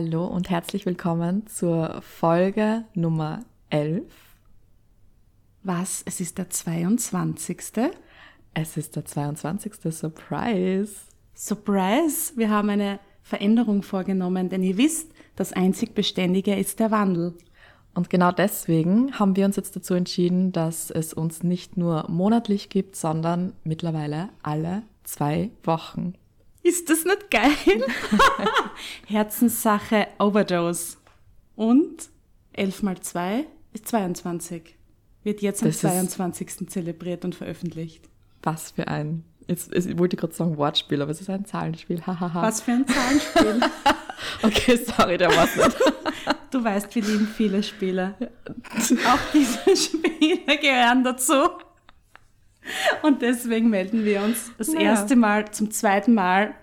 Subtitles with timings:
[0.00, 4.04] Hallo und herzlich willkommen zur Folge Nummer 11.
[5.64, 6.04] Was?
[6.06, 7.58] Es ist der 22.
[8.54, 9.72] Es ist der 22.
[9.92, 10.92] Surprise.
[11.34, 12.32] Surprise!
[12.36, 17.34] Wir haben eine Veränderung vorgenommen, denn ihr wisst, das einzig Beständige ist der Wandel.
[17.92, 22.68] Und genau deswegen haben wir uns jetzt dazu entschieden, dass es uns nicht nur monatlich
[22.68, 26.14] gibt, sondern mittlerweile alle zwei Wochen.
[26.68, 27.50] Ist das nicht geil?
[29.06, 30.96] Herzenssache Overdose.
[31.56, 32.08] Und
[32.52, 34.76] 11 mal 2 ist 22.
[35.24, 36.68] Wird jetzt am Das ist- 22.
[36.68, 38.08] zelebriert und veröffentlicht.
[38.42, 42.00] Was für ein, jetzt, ich wollte gerade sagen Wortspiel, aber es ist ein Zahlenspiel.
[42.06, 43.60] Was für ein Zahlenspiel.
[44.42, 45.76] Okay, sorry, der war's nicht.
[46.50, 48.14] Du weißt, wir lieben viele Spiele.
[49.06, 51.34] Auch diese Spiele gehören dazu.
[53.02, 54.80] Und deswegen melden wir uns das Ja.
[54.80, 56.54] erste Mal, zum zweiten Mal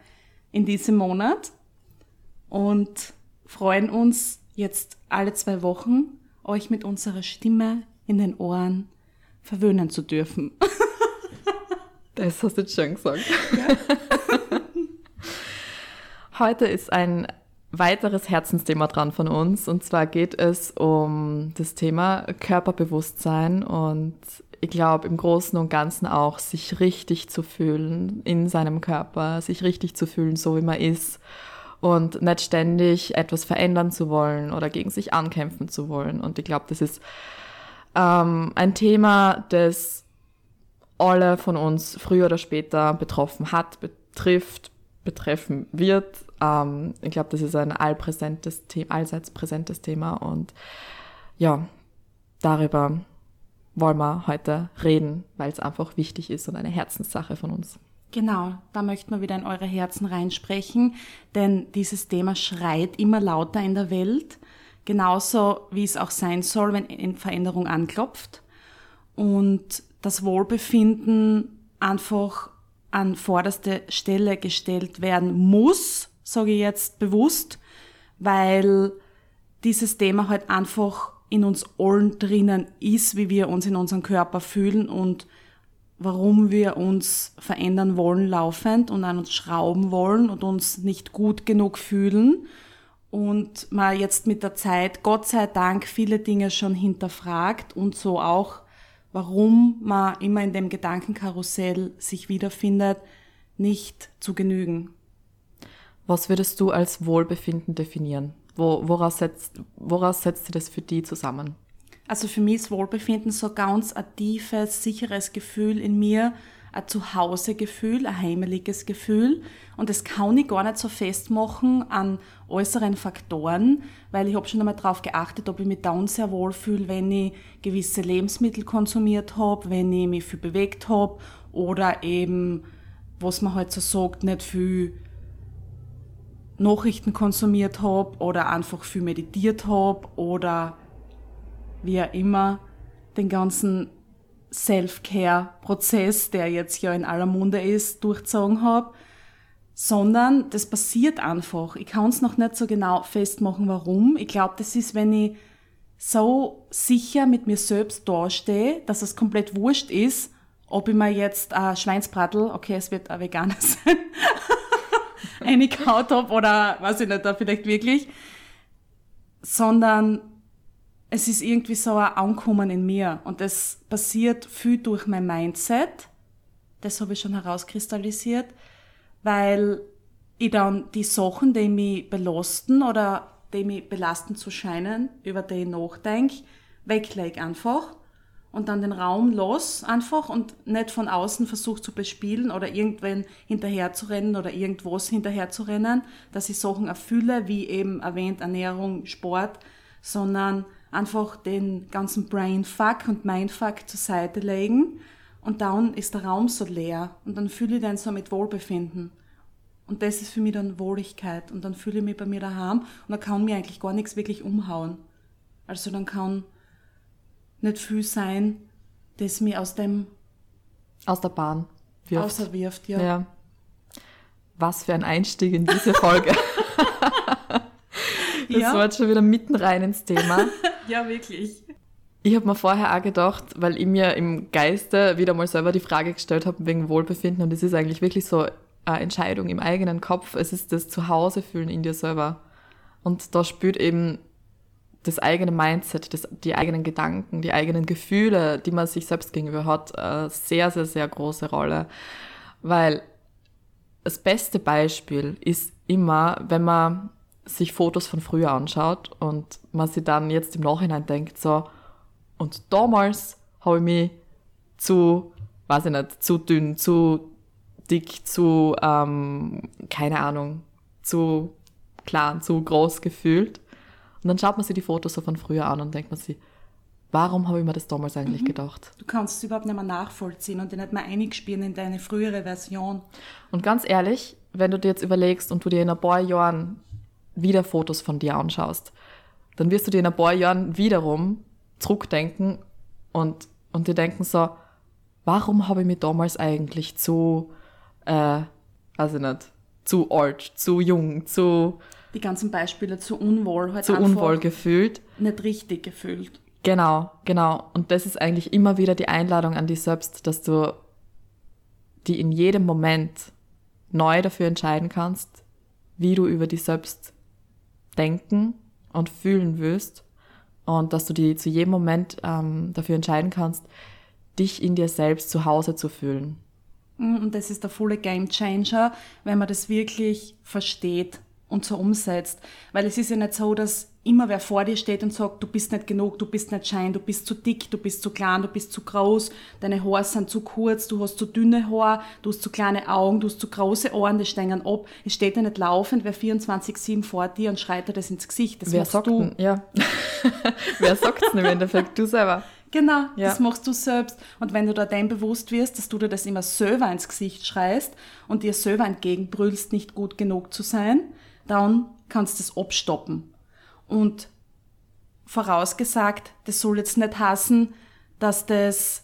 [0.52, 1.52] in diesem Monat
[2.50, 3.14] und
[3.46, 6.06] freuen uns jetzt alle zwei Wochen,
[6.44, 8.88] euch mit unserer Stimme in den Ohren
[9.42, 10.52] verwöhnen zu dürfen.
[12.16, 13.20] Das hast du jetzt schon gesagt.
[16.40, 17.28] Heute ist ein
[17.72, 19.68] weiteres Herzensthema dran von uns.
[19.68, 24.16] Und zwar geht es um das Thema Körperbewusstsein und
[24.66, 29.64] ich glaube im Großen und Ganzen auch, sich richtig zu fühlen in seinem Körper, sich
[29.64, 31.20] richtig zu fühlen, so wie man ist.
[31.82, 36.20] Und nicht ständig etwas verändern zu wollen oder gegen sich ankämpfen zu wollen.
[36.20, 37.00] Und ich glaube, das ist
[37.94, 40.04] ähm, ein Thema, das
[40.98, 44.72] alle von uns früher oder später betroffen hat, betrifft,
[45.04, 46.26] betreffen wird.
[46.42, 50.56] Ähm, ich glaube, das ist ein allpräsentes allseits präsentes Thema und
[51.38, 51.68] ja,
[52.42, 53.00] darüber
[53.76, 57.78] wollen wir heute reden, weil es einfach wichtig ist und eine Herzenssache von uns.
[58.12, 60.96] Genau, da möchten wir wieder in eure Herzen reinsprechen,
[61.36, 64.40] denn dieses Thema schreit immer lauter in der Welt,
[64.86, 68.42] genauso wie es auch sein soll, wenn Veränderung anklopft
[69.16, 72.52] und das Wohlbefinden einfach
[72.92, 77.60] an vorderste Stelle gestellt werden muss, sage ich jetzt bewusst,
[78.20, 78.94] weil
[79.66, 84.40] dieses Thema halt einfach in uns allen drinnen ist, wie wir uns in unserem Körper
[84.40, 85.28] fühlen und
[85.98, 91.46] warum wir uns verändern wollen laufend und an uns schrauben wollen und uns nicht gut
[91.46, 92.48] genug fühlen.
[93.12, 98.20] Und man jetzt mit der Zeit, Gott sei Dank, viele Dinge schon hinterfragt und so
[98.20, 98.62] auch,
[99.14, 102.98] warum man immer in dem Gedankenkarussell sich wiederfindet,
[103.58, 104.90] nicht zu genügen.
[106.08, 108.34] Was würdest du als Wohlbefinden definieren?
[108.56, 111.56] Wo, woraus, setzt, woraus setzt du das für die zusammen?
[112.08, 116.34] Also für mich ist Wohlbefinden so ganz ein tiefes, sicheres Gefühl in mir,
[116.76, 119.42] ein Zuhausegefühl, ein heimeliges Gefühl.
[119.78, 124.60] Und das kann ich gar nicht so festmachen an äußeren Faktoren, weil ich habe schon
[124.60, 129.38] einmal darauf geachtet, ob ich mich down sehr wohl fühle, wenn ich gewisse Lebensmittel konsumiert
[129.38, 131.18] habe, wenn ich mich viel bewegt habe
[131.54, 132.64] oder eben,
[133.20, 134.94] was man halt so sagt, nicht viel
[136.58, 140.78] Nachrichten konsumiert habe oder einfach viel meditiert habe oder
[141.84, 142.60] wie auch immer
[143.18, 143.90] den ganzen
[144.52, 148.94] Self-Care-Prozess, der jetzt ja in aller Munde ist, durchzogen habe,
[149.74, 151.76] sondern das passiert einfach.
[151.76, 154.16] Ich kann es noch nicht so genau festmachen, warum.
[154.18, 155.36] Ich glaube, das ist, wenn ich
[155.98, 160.32] so sicher mit mir selbst dastehe, dass es komplett wurscht ist,
[160.68, 163.98] ob ich mir jetzt ein Schweinsbratel, okay, es wird ein Veganer sein,
[165.46, 168.08] eingekaut habe oder weiß ich nicht, da vielleicht wirklich,
[169.42, 170.22] sondern
[171.10, 173.20] es ist irgendwie so ein Ankommen in mir.
[173.24, 176.10] Und das passiert viel durch mein Mindset.
[176.82, 178.48] Das habe ich schon herauskristallisiert,
[179.24, 179.82] weil
[180.38, 185.62] ich dann die Sachen, die mich belasten oder die mich belasten zu scheinen, über die
[185.62, 186.36] ich nachdenke,
[186.86, 187.96] weglege einfach
[188.56, 193.26] und dann den Raum los einfach und nicht von außen versuche zu bespielen oder irgendwann
[193.48, 198.40] hinterher zu rennen oder irgendwas hinterher zu rennen, dass ich Sachen erfülle, wie eben erwähnt
[198.40, 199.60] Ernährung, Sport,
[200.02, 205.02] sondern einfach den ganzen Brainfuck und Mindfuck zur Seite legen
[205.42, 209.12] und dann ist der Raum so leer und dann fühle ich dann so mit Wohlbefinden.
[209.86, 211.52] Und das ist für mich dann Wohligkeit.
[211.52, 214.16] Und dann fühle ich mich bei mir daheim und dann kann mir eigentlich gar nichts
[214.16, 214.98] wirklich umhauen.
[215.68, 216.44] Also dann kann
[217.66, 218.58] nicht viel sein,
[219.18, 220.08] das mir aus dem
[221.06, 221.66] Aus der Bahn
[222.08, 222.26] wirft.
[222.26, 222.88] außerwirft.
[222.88, 223.02] Ja.
[223.02, 223.26] Ja.
[224.58, 226.32] Was für ein Einstieg in diese Folge.
[227.50, 228.74] das Ja.
[228.74, 230.48] war jetzt schon wieder mitten rein ins Thema.
[230.88, 231.64] ja, wirklich.
[232.24, 235.80] Ich habe mir vorher auch gedacht, weil ich mir im Geiste wieder mal selber die
[235.80, 238.48] Frage gestellt habe wegen Wohlbefinden und es ist eigentlich wirklich so
[238.86, 240.36] eine Entscheidung im eigenen Kopf.
[240.36, 242.42] Es ist das Zuhause fühlen in dir selber.
[243.04, 244.18] Und da spürt eben
[245.08, 249.66] das eigene Mindset, das, die eigenen Gedanken, die eigenen Gefühle, die man sich selbst gegenüber
[249.66, 251.88] hat, eine sehr, sehr, sehr große Rolle.
[252.62, 253.02] Weil
[254.04, 257.10] das beste Beispiel ist immer, wenn man
[257.46, 261.66] sich Fotos von früher anschaut und man sich dann jetzt im Nachhinein denkt, so,
[262.38, 264.12] und damals habe ich mich
[264.78, 265.32] zu,
[265.68, 267.32] weiß ich nicht, zu dünn, zu
[267.90, 270.64] dick, zu, ähm, keine Ahnung,
[271.02, 271.54] zu
[272.06, 273.60] klein, zu groß gefühlt.
[274.26, 276.36] Und dann schaut man sich die Fotos so von früher an und denkt man sich,
[277.12, 278.92] warum habe ich mir das damals eigentlich gedacht?
[278.98, 282.42] Du kannst es überhaupt nicht mehr nachvollziehen und dich nicht mehr eingespielen in deine frühere
[282.42, 283.04] Version.
[283.52, 286.80] Und ganz ehrlich, wenn du dir jetzt überlegst und du dir in ein paar Jahren
[287.36, 288.94] wieder Fotos von dir anschaust,
[289.58, 291.44] dann wirst du dir in ein paar Jahren wiederum
[291.78, 292.58] zurückdenken
[293.12, 294.50] und, und dir denken so,
[295.24, 297.52] warum habe ich mich damals eigentlich zu,
[298.06, 298.42] äh,
[298.98, 299.52] weiß ich nicht,
[299.84, 301.78] zu alt, zu jung, zu,
[302.16, 305.02] Die ganzen Beispiele zu unwohl, halt zu unwohl gefühlt?
[305.20, 306.40] nicht richtig gefühlt.
[306.64, 307.70] Genau, genau.
[307.74, 310.74] Und das ist eigentlich immer wieder die Einladung an dich selbst, dass du
[312.08, 313.32] die in jedem Moment
[313.92, 315.44] neu dafür entscheiden kannst,
[315.98, 317.14] wie du über dich selbst
[317.98, 318.56] denken
[318.94, 320.04] und fühlen willst
[320.66, 323.64] und dass du die zu jedem Moment ähm, dafür entscheiden kannst,
[324.40, 326.38] dich in dir selbst zu Hause zu fühlen.
[326.98, 331.76] Mm, Und das ist der volle Game Changer, wenn man das wirklich versteht und so
[331.78, 332.40] umsetzt.
[332.74, 335.48] Weil es ist ja nicht so, dass immer wer vor dir steht und sagt, du
[335.48, 338.42] bist nicht genug, du bist nicht schein, du bist zu dick, du bist zu klein,
[338.44, 339.32] du bist zu groß,
[339.62, 343.20] deine Haare sind zu kurz, du hast zu dünne Haare, du hast zu kleine Augen,
[343.20, 344.86] du hast zu große Ohren, die stehen ab.
[345.06, 348.62] Es steht ja nicht laufend, wer 24-7 vor dir und schreit dir das ins Gesicht.
[348.62, 349.20] Das Wer machst sagt du.
[349.22, 349.36] denn?
[349.38, 349.64] Ja.
[350.80, 351.98] Wer sagt's denn im Endeffekt?
[351.98, 352.44] Du selber.
[352.72, 353.30] Genau, Ja.
[353.30, 354.20] das machst du selbst.
[354.40, 357.46] Und wenn du da dem bewusst wirst, dass du dir das immer selber ins Gesicht
[357.46, 357.94] schreist
[358.28, 361.02] und dir selber entgegenbrüllst, nicht gut genug zu sein,
[361.48, 363.34] dann kannst du das abstoppen.
[363.88, 364.30] Und
[365.26, 367.74] vorausgesagt, das soll jetzt nicht heißen,
[368.20, 369.04] dass das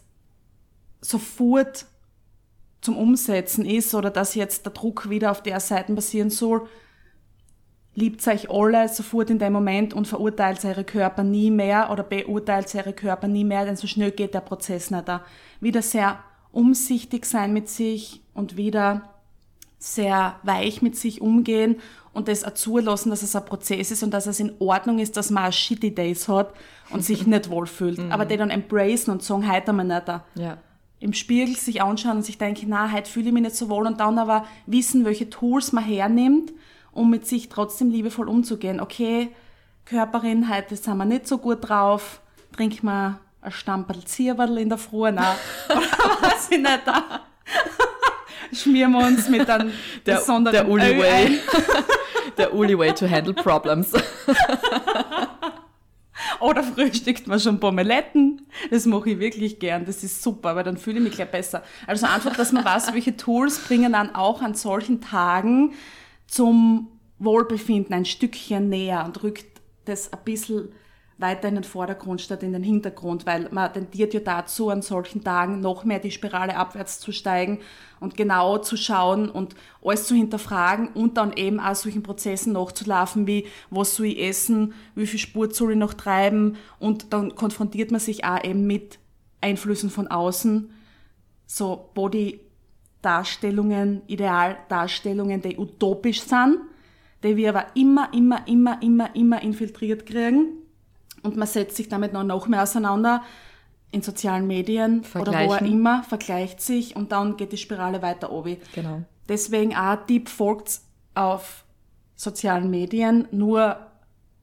[1.01, 1.85] sofort
[2.81, 6.67] zum Umsetzen ist oder dass jetzt der Druck wieder auf der Seite passieren soll,
[7.93, 12.73] liebt euch alle sofort in dem Moment und verurteilt eure Körper nie mehr oder beurteilt
[12.75, 15.25] eure Körper nie mehr, denn so schnell geht der Prozess nicht da.
[15.59, 19.09] Wieder sehr umsichtig sein mit sich und wieder
[19.77, 21.77] sehr weich mit sich umgehen
[22.13, 25.15] und das auch zulassen, dass es ein Prozess ist und dass es in Ordnung ist,
[25.17, 26.53] dass man auch shitty days hat
[26.89, 27.99] und sich nicht wohlfühlt.
[28.11, 30.57] Aber die dann embracen und sagen, heute einmal nicht da Ja.
[30.99, 33.87] im Spiegel sich anschauen und sich denken, na, heute fühle ich mich nicht so wohl
[33.87, 36.51] und dann aber wissen, welche Tools man hernimmt,
[36.91, 38.81] um mit sich trotzdem liebevoll umzugehen.
[38.81, 39.29] Okay,
[39.85, 42.21] Körperin, heute sind wir nicht so gut drauf,
[42.55, 45.35] trink mal ein Stamperl Zierwadel in der Früh, na,
[45.69, 47.21] oder weiß ich nicht, da.
[48.53, 49.71] schmieren wir uns mit einem
[50.05, 51.39] Der, besonderen der Uli Way.
[52.37, 53.91] der Uli Way to handle problems.
[56.39, 58.47] Oder frühstückt man schon Pomeletten.
[58.69, 59.85] Das mache ich wirklich gern.
[59.85, 61.63] Das ist super, weil dann fühle ich mich gleich besser.
[61.87, 65.73] Also einfach, dass man weiß, welche Tools bringen dann auch an solchen Tagen
[66.27, 66.87] zum
[67.19, 70.69] Wohlbefinden ein Stückchen näher und rückt das ein bisschen
[71.21, 75.23] weiter in den Vordergrund statt in den Hintergrund, weil man tendiert ja dazu, an solchen
[75.23, 77.59] Tagen noch mehr die Spirale abwärts zu steigen
[77.99, 83.27] und genau zu schauen und alles zu hinterfragen und dann eben auch solchen Prozessen nachzulaufen,
[83.27, 87.91] wie was soll ich essen, wie viel Sport soll ich noch treiben und dann konfrontiert
[87.91, 88.97] man sich auch eben mit
[89.41, 90.71] Einflüssen von außen,
[91.45, 96.59] so Body-Darstellungen, Idealdarstellungen, die utopisch sind,
[97.23, 100.60] die wir aber immer, immer, immer, immer, immer infiltriert kriegen
[101.23, 103.23] und man setzt sich damit noch, noch mehr auseinander
[103.91, 108.31] in sozialen Medien oder wo auch immer, vergleicht sich und dann geht die Spirale weiter
[108.31, 108.57] oben.
[108.73, 109.01] Genau.
[109.27, 110.79] Deswegen auch Tipp, folgt
[111.13, 111.65] auf
[112.15, 113.77] sozialen Medien nur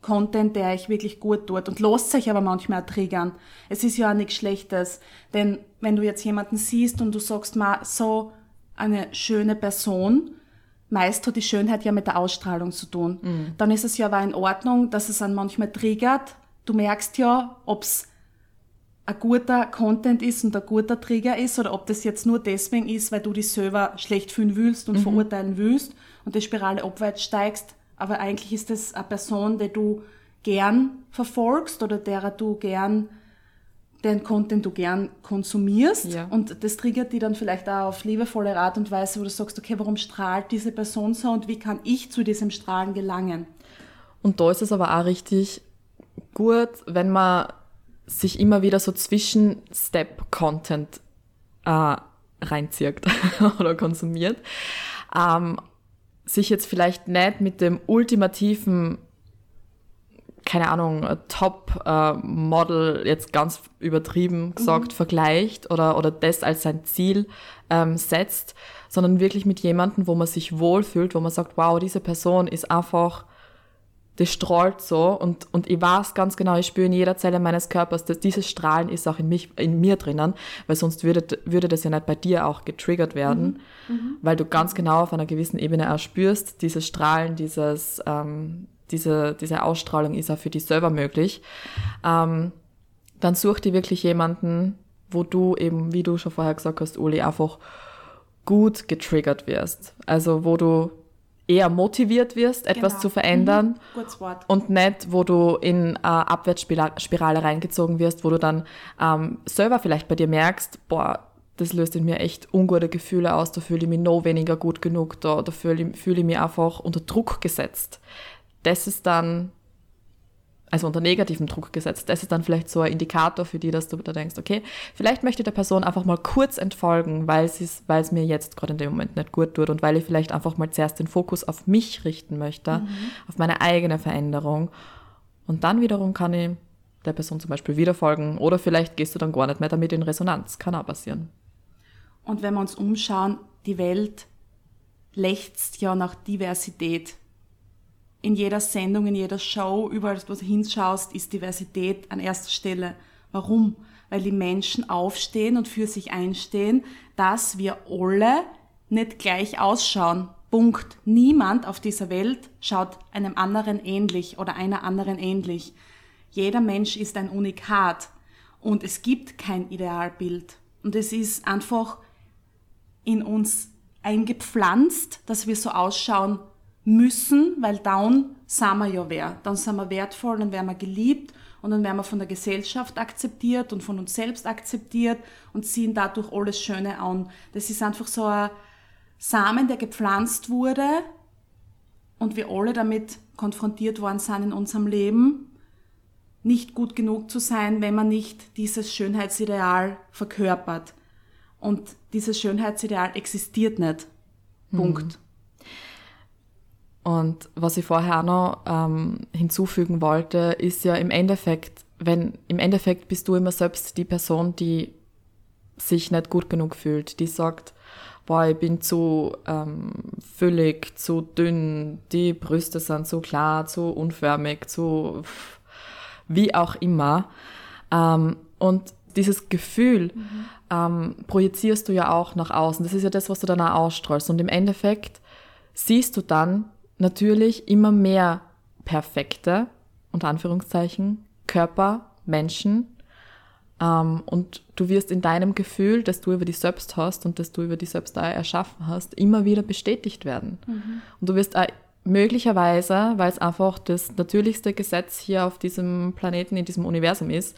[0.02, 3.32] Content, der euch wirklich gut tut und lasst euch aber manchmal auch triggern.
[3.68, 5.00] Es ist ja auch nichts Schlechtes,
[5.34, 8.32] denn wenn du jetzt jemanden siehst und du sagst mal so
[8.76, 10.32] eine schöne Person,
[10.90, 13.52] meist hat die Schönheit ja mit der Ausstrahlung zu tun.
[13.58, 16.36] Dann ist es ja aber in Ordnung, dass es dann manchmal triggert.
[16.68, 18.08] Du merkst ja, ob's
[19.06, 22.90] ein guter Content ist und ein guter Trigger ist oder ob das jetzt nur deswegen
[22.90, 25.02] ist, weil du dich selber schlecht fühlen willst und mhm.
[25.02, 25.94] verurteilen willst
[26.26, 27.74] und die Spirale abwärts steigst.
[27.96, 30.02] Aber eigentlich ist das eine Person, die du
[30.42, 33.08] gern verfolgst oder derer du gern
[34.04, 36.26] den Content du gern konsumierst ja.
[36.28, 39.58] und das triggert die dann vielleicht auch auf liebevolle Art und Weise, wo du sagst,
[39.58, 43.46] okay, warum strahlt diese Person so und wie kann ich zu diesem Strahlen gelangen?
[44.22, 45.62] Und da ist es aber auch richtig
[46.34, 47.52] gut, wenn man
[48.06, 51.00] sich immer wieder so zwischen Step-Content
[51.64, 51.96] äh,
[52.40, 53.00] reinzieht
[53.58, 54.38] oder konsumiert,
[55.16, 55.60] ähm,
[56.24, 58.98] sich jetzt vielleicht nicht mit dem ultimativen
[60.48, 64.96] keine Ahnung, Top-Model äh, jetzt ganz übertrieben gesagt mhm.
[64.96, 67.28] vergleicht oder, oder das als sein Ziel
[67.68, 68.54] ähm, setzt,
[68.88, 72.70] sondern wirklich mit jemandem, wo man sich wohlfühlt, wo man sagt, wow, diese Person ist
[72.70, 73.26] einfach,
[74.18, 77.68] das strahlt so und, und ich weiß ganz genau, ich spüre in jeder Zelle meines
[77.68, 80.34] Körpers, dass dieses Strahlen ist auch in, mich, in mir drinnen,
[80.66, 83.94] weil sonst würde, würde das ja nicht bei dir auch getriggert werden, mhm.
[83.94, 84.16] Mhm.
[84.20, 89.34] weil du ganz genau auf einer gewissen Ebene auch spürst, dieses Strahlen, dieses, ähm, diese,
[89.34, 91.40] diese Ausstrahlung ist auch für dich selber möglich,
[92.04, 92.50] ähm,
[93.20, 94.78] dann such dir wirklich jemanden,
[95.10, 97.58] wo du eben, wie du schon vorher gesagt hast, Uli, einfach
[98.44, 99.94] gut getriggert wirst.
[100.06, 100.90] Also wo du
[101.48, 103.02] eher motiviert wirst, etwas genau.
[103.02, 104.36] zu verändern mhm.
[104.46, 108.64] und nicht, wo du in eine Abwärtsspirale reingezogen wirst, wo du dann
[109.00, 111.24] ähm, selber vielleicht bei dir merkst, boah,
[111.56, 114.80] das löst in mir echt ungute Gefühle aus, da fühle ich mich noch weniger gut
[114.80, 118.00] genug, da, da fühle ich, fühle ich mich einfach unter Druck gesetzt
[118.62, 119.52] das ist dann,
[120.70, 123.88] also unter negativem Druck gesetzt, das ist dann vielleicht so ein Indikator für die, dass
[123.88, 124.62] du da denkst, okay,
[124.94, 128.56] vielleicht möchte ich der Person einfach mal kurz entfolgen, weil es, weil es mir jetzt
[128.56, 131.06] gerade in dem Moment nicht gut tut und weil ich vielleicht einfach mal zuerst den
[131.06, 132.88] Fokus auf mich richten möchte, mhm.
[133.28, 134.70] auf meine eigene Veränderung.
[135.46, 136.50] Und dann wiederum kann ich
[137.04, 139.92] der Person zum Beispiel wieder folgen oder vielleicht gehst du dann gar nicht mehr damit
[139.92, 140.58] in Resonanz.
[140.58, 141.30] Kann auch passieren.
[142.24, 144.26] Und wenn wir uns umschauen, die Welt
[145.14, 147.14] lechzt ja nach Diversität
[148.20, 152.96] in jeder Sendung, in jeder Show, überall, wo du hinschaust, ist Diversität an erster Stelle.
[153.32, 153.76] Warum?
[154.10, 156.84] Weil die Menschen aufstehen und für sich einstehen,
[157.16, 158.44] dass wir alle
[158.88, 160.28] nicht gleich ausschauen.
[160.50, 160.96] Punkt.
[161.04, 165.74] Niemand auf dieser Welt schaut einem anderen ähnlich oder einer anderen ähnlich.
[166.30, 168.08] Jeder Mensch ist ein Unikat
[168.60, 170.56] und es gibt kein Idealbild.
[170.82, 171.98] Und es ist einfach
[173.04, 173.70] in uns
[174.02, 176.38] eingepflanzt, dass wir so ausschauen
[176.88, 179.38] müssen, weil dann sind wir ja wer.
[179.42, 182.96] Dann sind wir wertvoll, dann werden wir geliebt und dann werden wir von der Gesellschaft
[182.98, 185.18] akzeptiert und von uns selbst akzeptiert
[185.52, 187.30] und ziehen dadurch alles Schöne an.
[187.52, 188.48] Das ist einfach so ein
[189.18, 190.86] Samen, der gepflanzt wurde
[192.18, 195.58] und wir alle damit konfrontiert worden sind in unserem Leben,
[196.42, 200.94] nicht gut genug zu sein, wenn man nicht dieses Schönheitsideal verkörpert.
[201.60, 204.06] Und dieses Schönheitsideal existiert nicht.
[204.70, 205.18] Punkt.
[205.18, 205.27] Mhm.
[207.08, 212.58] Und was ich vorher auch noch ähm, hinzufügen wollte, ist ja im Endeffekt, wenn im
[212.58, 214.92] Endeffekt bist du immer selbst die Person, die
[215.78, 217.72] sich nicht gut genug fühlt, die sagt,
[218.26, 219.90] boah, ich bin zu ähm,
[220.36, 225.22] füllig, zu dünn, die Brüste sind zu klar, zu unförmig, zu
[226.26, 227.30] wie auch immer.
[227.90, 230.44] Ähm, und dieses Gefühl mhm.
[230.68, 232.84] ähm, projizierst du ja auch nach außen.
[232.84, 234.28] Das ist ja das, was du dann auch ausstrahlst.
[234.28, 235.22] Und im Endeffekt
[235.72, 236.66] siehst du dann
[236.98, 238.40] natürlich immer mehr
[238.84, 239.66] perfekte,
[240.12, 242.86] unter Anführungszeichen, Körper, Menschen.
[243.80, 247.52] Ähm, und du wirst in deinem Gefühl, das du über dich selbst hast und das
[247.52, 250.58] du über dich selbst erschaffen hast, immer wieder bestätigt werden.
[250.66, 251.02] Mhm.
[251.20, 251.54] Und du wirst
[252.04, 257.56] möglicherweise, weil es einfach das natürlichste Gesetz hier auf diesem Planeten, in diesem Universum ist,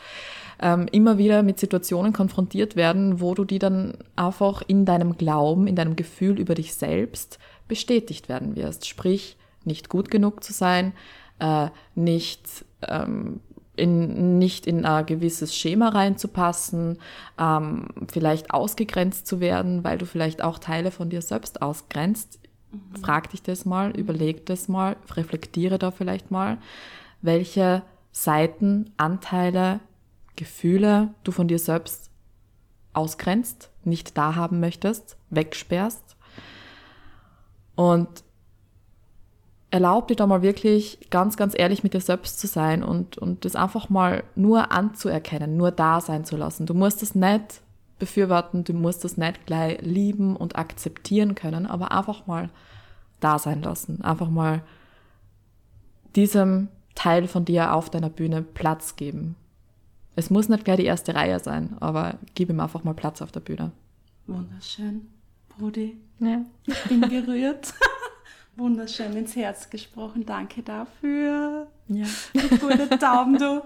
[0.61, 5.67] ähm, immer wieder mit Situationen konfrontiert werden, wo du die dann einfach in deinem Glauben,
[5.67, 8.87] in deinem Gefühl über dich selbst bestätigt werden wirst.
[8.87, 10.93] Sprich, nicht gut genug zu sein,
[11.39, 13.41] äh, nicht, ähm,
[13.77, 16.99] in, nicht in ein gewisses Schema reinzupassen,
[17.39, 22.39] ähm, vielleicht ausgegrenzt zu werden, weil du vielleicht auch Teile von dir selbst ausgrenzt.
[22.73, 23.01] Mhm.
[23.01, 26.59] Frag dich das mal, überleg das mal, reflektiere da vielleicht mal,
[27.23, 29.81] welche Seiten, Anteile,
[30.37, 32.11] Gefühle du von dir selbst
[32.93, 36.17] ausgrenzt, nicht da haben möchtest, wegsperrst
[37.77, 38.09] und
[39.71, 43.45] erlaub dir da mal wirklich ganz, ganz ehrlich mit dir selbst zu sein und, und
[43.45, 46.67] das einfach mal nur anzuerkennen, nur da sein zu lassen.
[46.67, 47.63] Du musst das nicht
[47.99, 52.51] befürworten, du musst das nicht gleich lieben und akzeptieren können, aber einfach mal
[53.21, 54.03] da sein lassen.
[54.03, 54.63] Einfach mal
[56.17, 59.37] diesem Teil von dir auf deiner Bühne Platz geben.
[60.17, 63.33] Es muss nicht gleich die erste Reihe sein, aber gib ihm einfach mal Platz auf
[63.33, 63.73] der Bühne.
[64.27, 65.09] Wunderschön,
[65.49, 65.97] Brudi.
[66.19, 66.45] Ja.
[66.67, 67.73] Ich bin gerührt.
[68.57, 70.27] Wunderschön ins Herz gesprochen.
[70.27, 71.69] Danke dafür.
[71.89, 72.07] Ja.
[72.35, 73.63] Du gute Daumen, du.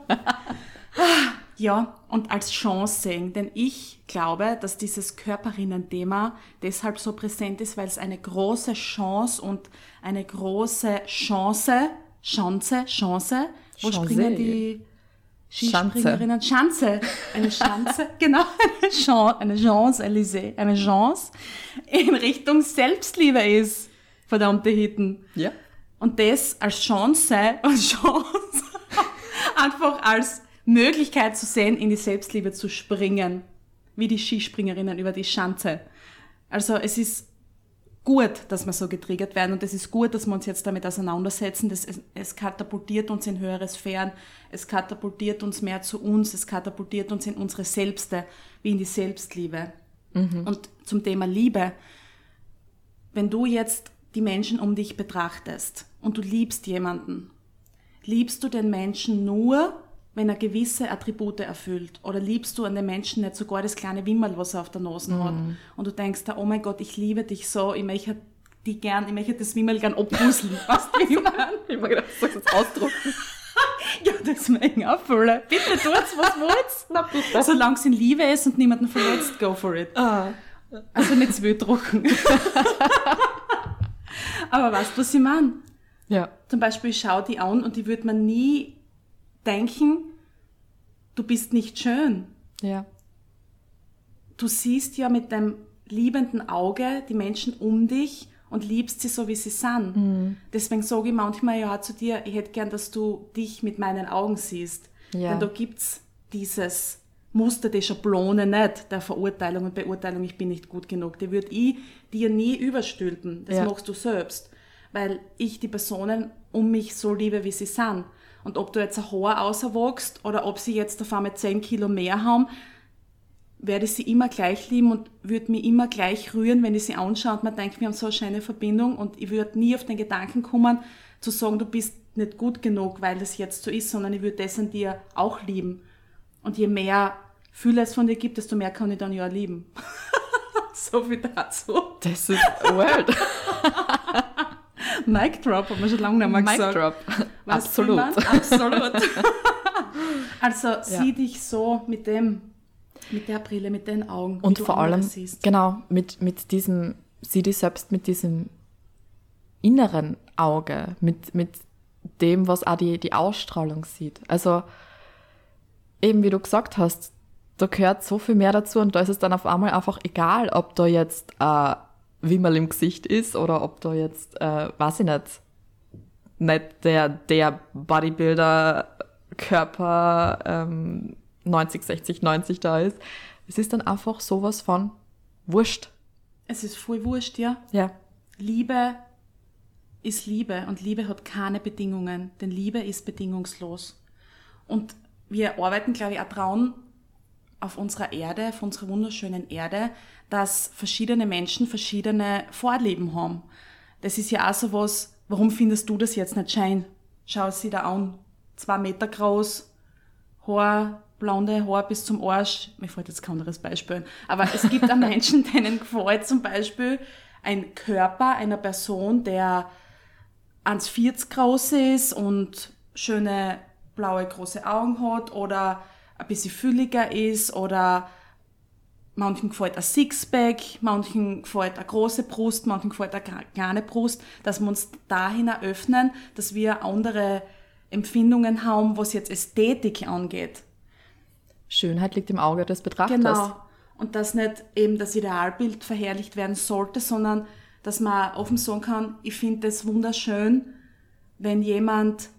[1.57, 7.77] Ja, und als Chance sehen, denn ich glaube, dass dieses Körperinnen-Thema deshalb so präsent ist,
[7.77, 9.71] weil es eine große Chance und
[10.03, 11.91] eine große Chance,
[12.23, 13.47] Chance, Chance,
[13.81, 14.05] wo Chance.
[14.05, 14.81] springen die
[15.55, 16.43] Skispringerinnen?
[16.43, 17.01] Schanze,
[17.33, 18.45] eine Chance, genau,
[18.83, 21.31] eine Chance, eine Chance, Elysée, eine Chance
[21.87, 23.89] in Richtung Selbstliebe ist,
[24.27, 25.25] verdammte Hitten.
[25.37, 25.53] Ja.
[26.01, 28.65] Und das als Chance, als Chance,
[29.55, 33.43] einfach als Möglichkeit zu sehen, in die Selbstliebe zu springen.
[33.97, 35.81] Wie die Skispringerinnen über die Schanze.
[36.51, 37.29] Also es ist
[38.05, 39.53] gut, dass wir so getriggert werden.
[39.53, 41.69] Und es ist gut, dass wir uns jetzt damit auseinandersetzen.
[41.69, 44.13] Das, es, es katapultiert uns in höhere Sphären,
[44.51, 48.27] es katapultiert uns mehr zu uns, es katapultiert uns in unsere Selbste,
[48.63, 49.73] wie in die Selbstliebe.
[50.45, 51.73] Und zum Thema Liebe,
[53.13, 57.31] wenn du jetzt die Menschen um dich betrachtest und du liebst jemanden,
[58.05, 59.83] liebst du den Menschen nur,
[60.15, 62.01] wenn er gewisse Attribute erfüllt?
[62.03, 64.81] Oder liebst du an den Menschen nicht sogar das kleine Wimmerl, was er auf der
[64.81, 65.35] Nase hat?
[65.77, 68.17] Und du denkst da, oh mein Gott, ich liebe dich so, ich möchte
[68.67, 70.59] die gern, ich möchte das Wimmerl gern abpuzzeln.
[70.67, 71.53] weißt du, wie ich meine?
[71.69, 72.93] Ich habe gedacht, du sagst jetzt ausdrucken.
[74.03, 75.43] Ja, das mögen auch viele.
[75.49, 76.87] Bitte tut's, was wollt's.
[76.91, 77.43] Na bitte.
[77.43, 79.97] Solange es in Liebe ist und niemanden verletzt, go for it.
[79.97, 80.33] Ah.
[80.93, 82.05] Also nicht Zwölddrucken.
[84.51, 85.53] Aber weißt du, was ich meine?
[86.09, 86.29] Ja.
[86.49, 88.77] Zum Beispiel, ich schaue die an und die würde man nie
[89.47, 89.99] denken,
[91.15, 92.27] du bist nicht schön.
[92.63, 92.85] Ja.
[94.37, 95.55] Du siehst ja mit deinem
[95.89, 100.37] liebenden Auge die Menschen um dich und liebst sie so, wie sie sind.
[100.53, 104.07] Deswegen sage ich manchmal ja zu dir, ich hätte gern, dass du dich mit meinen
[104.07, 104.89] Augen siehst.
[105.13, 105.31] Ja.
[105.31, 106.01] Denn da gibt's
[106.33, 106.99] dieses
[107.33, 111.19] Muster, die Schablone nicht, der Verurteilung und Beurteilung, ich bin nicht gut genug.
[111.19, 111.77] Die würde ich
[112.13, 113.45] dir nie überstülpen.
[113.45, 113.65] Das Ja.
[113.65, 114.51] machst du selbst.
[114.93, 118.05] Weil ich die Personen um mich so liebe, wie sie sind.
[118.45, 121.89] Und ob du jetzt ein Haar auswachst oder ob sie jetzt auf einmal 10 Kilo
[121.89, 122.47] mehr haben,
[123.59, 126.95] werde ich sie immer gleich lieben und würde mich immer gleich rühren, wenn ich sie
[126.95, 129.85] anschaue und man denkt, wir haben so eine schöne Verbindung und ich würde nie auf
[129.85, 130.81] den Gedanken kommen,
[131.21, 134.43] zu sagen, du bist nicht gut genug, weil das jetzt so ist, sondern ich würde
[134.43, 135.83] das an dir auch lieben.
[136.43, 137.17] Und je mehr
[137.51, 139.67] Fühle es von dir gibt, desto mehr kann ich dann ja lieben.
[140.75, 141.81] so viel dazu.
[142.01, 143.17] Das ist wild.
[145.07, 146.75] Mic Drop, haben wir schon lange nicht mehr Mic gesagt.
[146.75, 146.95] drop.
[147.45, 148.01] Weißt Absolut.
[148.01, 148.93] Absolut.
[150.41, 152.41] also sieh dich so mit dem,
[153.11, 154.41] mit der Brille, mit den Augen.
[154.41, 155.43] wie Und du vor allem, Siehst.
[155.43, 158.49] genau, mit, mit diesem, sieh dich selbst mit diesem
[159.63, 161.51] inneren Auge, mit, mit
[162.21, 164.21] dem, was auch die, die Ausstrahlung sieht.
[164.29, 164.63] Also,
[166.03, 167.13] eben wie du gesagt hast,
[167.57, 170.49] da gehört so viel mehr dazu und da ist es dann auf einmal einfach egal,
[170.49, 171.75] ob da jetzt äh,
[172.29, 175.41] Wimmerl im Gesicht ist oder ob da jetzt, äh, weiß ich nicht,
[176.39, 182.99] nicht der, der Bodybuilder-Körper ähm, 90, 60, 90 da ist.
[183.47, 184.91] Es ist dann einfach sowas von
[185.47, 185.91] wurscht.
[186.47, 187.57] Es ist voll wurscht, ja.
[187.73, 187.91] Ja.
[188.39, 188.97] Liebe
[190.03, 194.03] ist Liebe und Liebe hat keine Bedingungen, denn Liebe ist bedingungslos.
[194.67, 194.95] Und
[195.29, 196.75] wir arbeiten, glaube ich, auch dran
[197.65, 199.91] auf unserer Erde, auf unserer wunderschönen Erde,
[200.31, 203.43] dass verschiedene Menschen verschiedene Vorleben haben.
[204.03, 206.85] Das ist ja auch so was, warum findest du das jetzt nicht schön?
[207.27, 208.19] Schau sie da an.
[208.57, 209.71] Zwei Meter groß,
[210.47, 212.71] Haar, blonde Haar bis zum Arsch.
[212.79, 213.97] Mir fällt jetzt kein anderes Beispiel.
[213.97, 214.05] ein.
[214.29, 217.01] Aber es gibt auch Menschen, denen gefällt zum Beispiel
[217.43, 219.71] ein Körper einer Person, der
[220.65, 223.59] 1,40 groß ist und schöne
[223.97, 225.83] blaue große Augen hat oder
[226.17, 228.09] ein bisschen fülliger ist oder
[229.17, 234.61] manchen gefällt ein Sixpack, manchen gefällt eine große Brust, manchen gefällt eine kleine Brust, dass
[234.61, 237.43] wir uns dahin eröffnen, dass wir andere
[237.91, 240.63] Empfindungen haben, was jetzt Ästhetik angeht.
[241.69, 243.19] Schönheit liegt im Auge des Betrachters.
[243.19, 243.57] Genau.
[243.97, 247.47] Und dass nicht eben das Idealbild verherrlicht werden sollte, sondern
[247.85, 250.75] dass man offen sagen kann, ich finde es wunderschön,
[251.39, 252.31] wenn jemand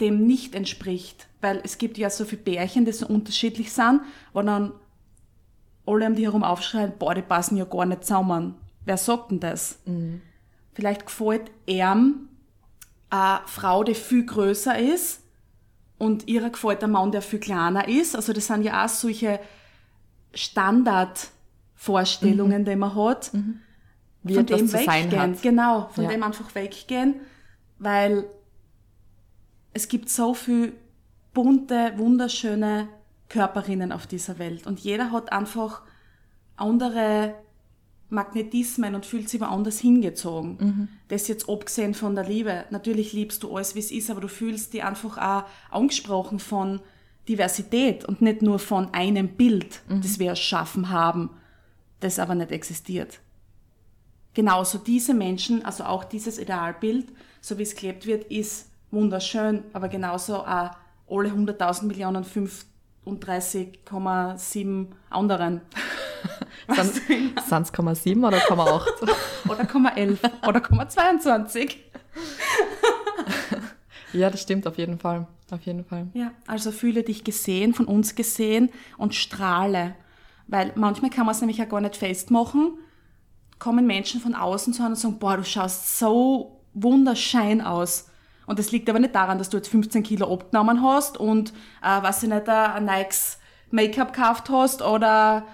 [0.00, 1.26] dem nicht entspricht.
[1.40, 4.00] Weil es gibt ja so viele Bärchen, die so unterschiedlich sind,
[4.32, 4.72] wo dann
[5.86, 8.54] alle um die herum aufschreien, boah, die passen ja gar nicht zusammen.
[8.84, 9.78] Wer sagt denn das?
[10.74, 12.28] Vielleicht gefällt ihm
[13.10, 15.22] eine Frau, die viel größer ist
[15.98, 18.14] und ihrer gefällt ein Mann, der viel kleiner ist.
[18.16, 19.40] Also das sind ja auch solche
[20.34, 23.32] Standardvorstellungen, die man hat.
[24.22, 25.36] Wie von dem weggehen.
[25.42, 26.10] Genau, von Ja.
[26.10, 27.16] dem einfach weggehen,
[27.78, 28.24] weil
[29.72, 30.72] es gibt so viel
[31.32, 32.88] bunte, wunderschöne
[33.28, 34.66] Körperinnen auf dieser Welt.
[34.66, 35.82] Und jeder hat einfach
[36.56, 37.34] andere
[38.08, 40.56] Magnetismen und fühlt sich woanders hingezogen.
[40.60, 40.88] Mhm.
[41.08, 42.64] Das jetzt abgesehen von der Liebe.
[42.70, 46.80] Natürlich liebst du alles, wie es ist, aber du fühlst dich einfach auch angesprochen von
[47.28, 50.02] Diversität und nicht nur von einem Bild, mhm.
[50.02, 51.30] das wir erschaffen haben,
[52.00, 53.20] das aber nicht existiert.
[54.34, 57.06] Genauso diese Menschen, also auch dieses Idealbild,
[57.40, 60.70] so wie es gelebt wird, ist wunderschön, aber genauso auch
[61.08, 65.60] alle 100.000 Millionen 35,7 anderen.
[66.68, 69.02] Sind es 0,7 oder 0,8?
[69.48, 71.76] oder 0,11 oder 0,22.
[74.12, 75.26] ja, das stimmt auf jeden Fall.
[75.50, 76.08] Auf jeden Fall.
[76.14, 79.96] Ja, also fühle dich gesehen, von uns gesehen und strahle.
[80.46, 82.78] Weil manchmal kann man es nämlich ja gar nicht festmachen,
[83.58, 88.09] kommen Menschen von außen zu einem und sagen, boah, du schaust so wunderschein aus.
[88.50, 91.50] Und das liegt aber nicht daran, dass du jetzt 15 Kilo abgenommen hast und,
[91.84, 93.38] äh, was ich nicht, ein Nikes
[93.70, 95.44] Make-up gekauft hast oder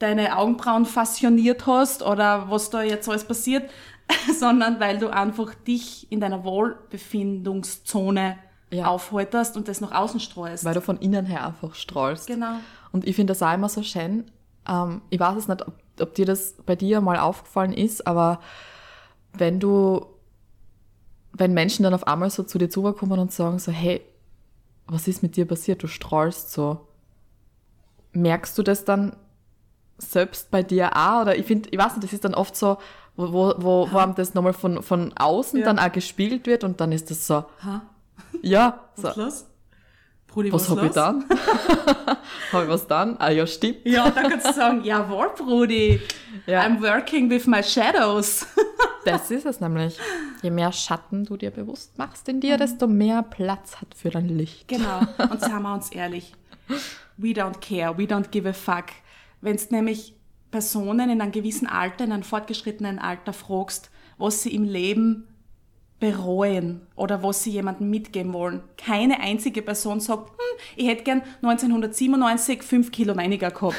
[0.00, 3.70] deine Augenbrauen fasziniert hast oder was da jetzt alles passiert,
[4.40, 8.38] sondern weil du einfach dich in deiner Wohlbefindungszone
[8.72, 8.86] ja.
[8.86, 10.64] aufhaltest und das nach außen streust.
[10.64, 12.26] Weil du von innen her einfach strahlst.
[12.26, 12.56] Genau.
[12.90, 14.24] Und ich finde das auch immer so schön.
[14.68, 18.40] Ähm, ich weiß es nicht, ob, ob dir das bei dir mal aufgefallen ist, aber
[19.32, 20.06] wenn du,
[21.32, 24.02] wenn Menschen dann auf einmal so zu dir zukommen und sagen so, hey,
[24.86, 25.82] was ist mit dir passiert?
[25.82, 26.86] Du strahlst so.
[28.12, 29.16] Merkst du das dann
[29.96, 31.22] selbst bei dir auch?
[31.22, 32.78] Oder ich finde, ich weiß nicht, das ist dann oft so,
[33.16, 35.64] wo, wo, wo, wo einem das nochmal von, von außen ja.
[35.64, 37.82] dann auch gespiegelt wird und dann ist das so, ha?
[38.42, 38.80] ja.
[38.96, 39.22] Was so.
[39.22, 39.46] los?
[40.26, 41.24] Brudi, was, was habe ich dann?
[42.52, 43.16] habe ich was dann?
[43.18, 43.84] Ah ja, stimmt.
[43.84, 46.00] Ja, dann kannst du sagen, jawohl, Brudi,
[46.46, 46.62] ja.
[46.62, 48.46] I'm working with my shadows.
[49.04, 49.98] Das ist es nämlich.
[50.42, 52.58] Je mehr Schatten du dir bewusst machst in dir, mhm.
[52.58, 54.68] desto mehr Platz hat für dein Licht.
[54.68, 55.00] Genau.
[55.30, 56.34] Und sagen wir uns ehrlich,
[57.16, 58.86] we don't care, we don't give a fuck.
[59.40, 60.14] Wenn es nämlich
[60.50, 65.26] Personen in einem gewissen Alter, in einem fortgeschrittenen Alter fragst, was sie im Leben
[65.98, 68.62] bereuen oder was sie jemandem mitgeben wollen.
[68.76, 73.76] Keine einzige Person sagt, hm, ich hätte gern 1997 fünf Kilo weniger gehabt.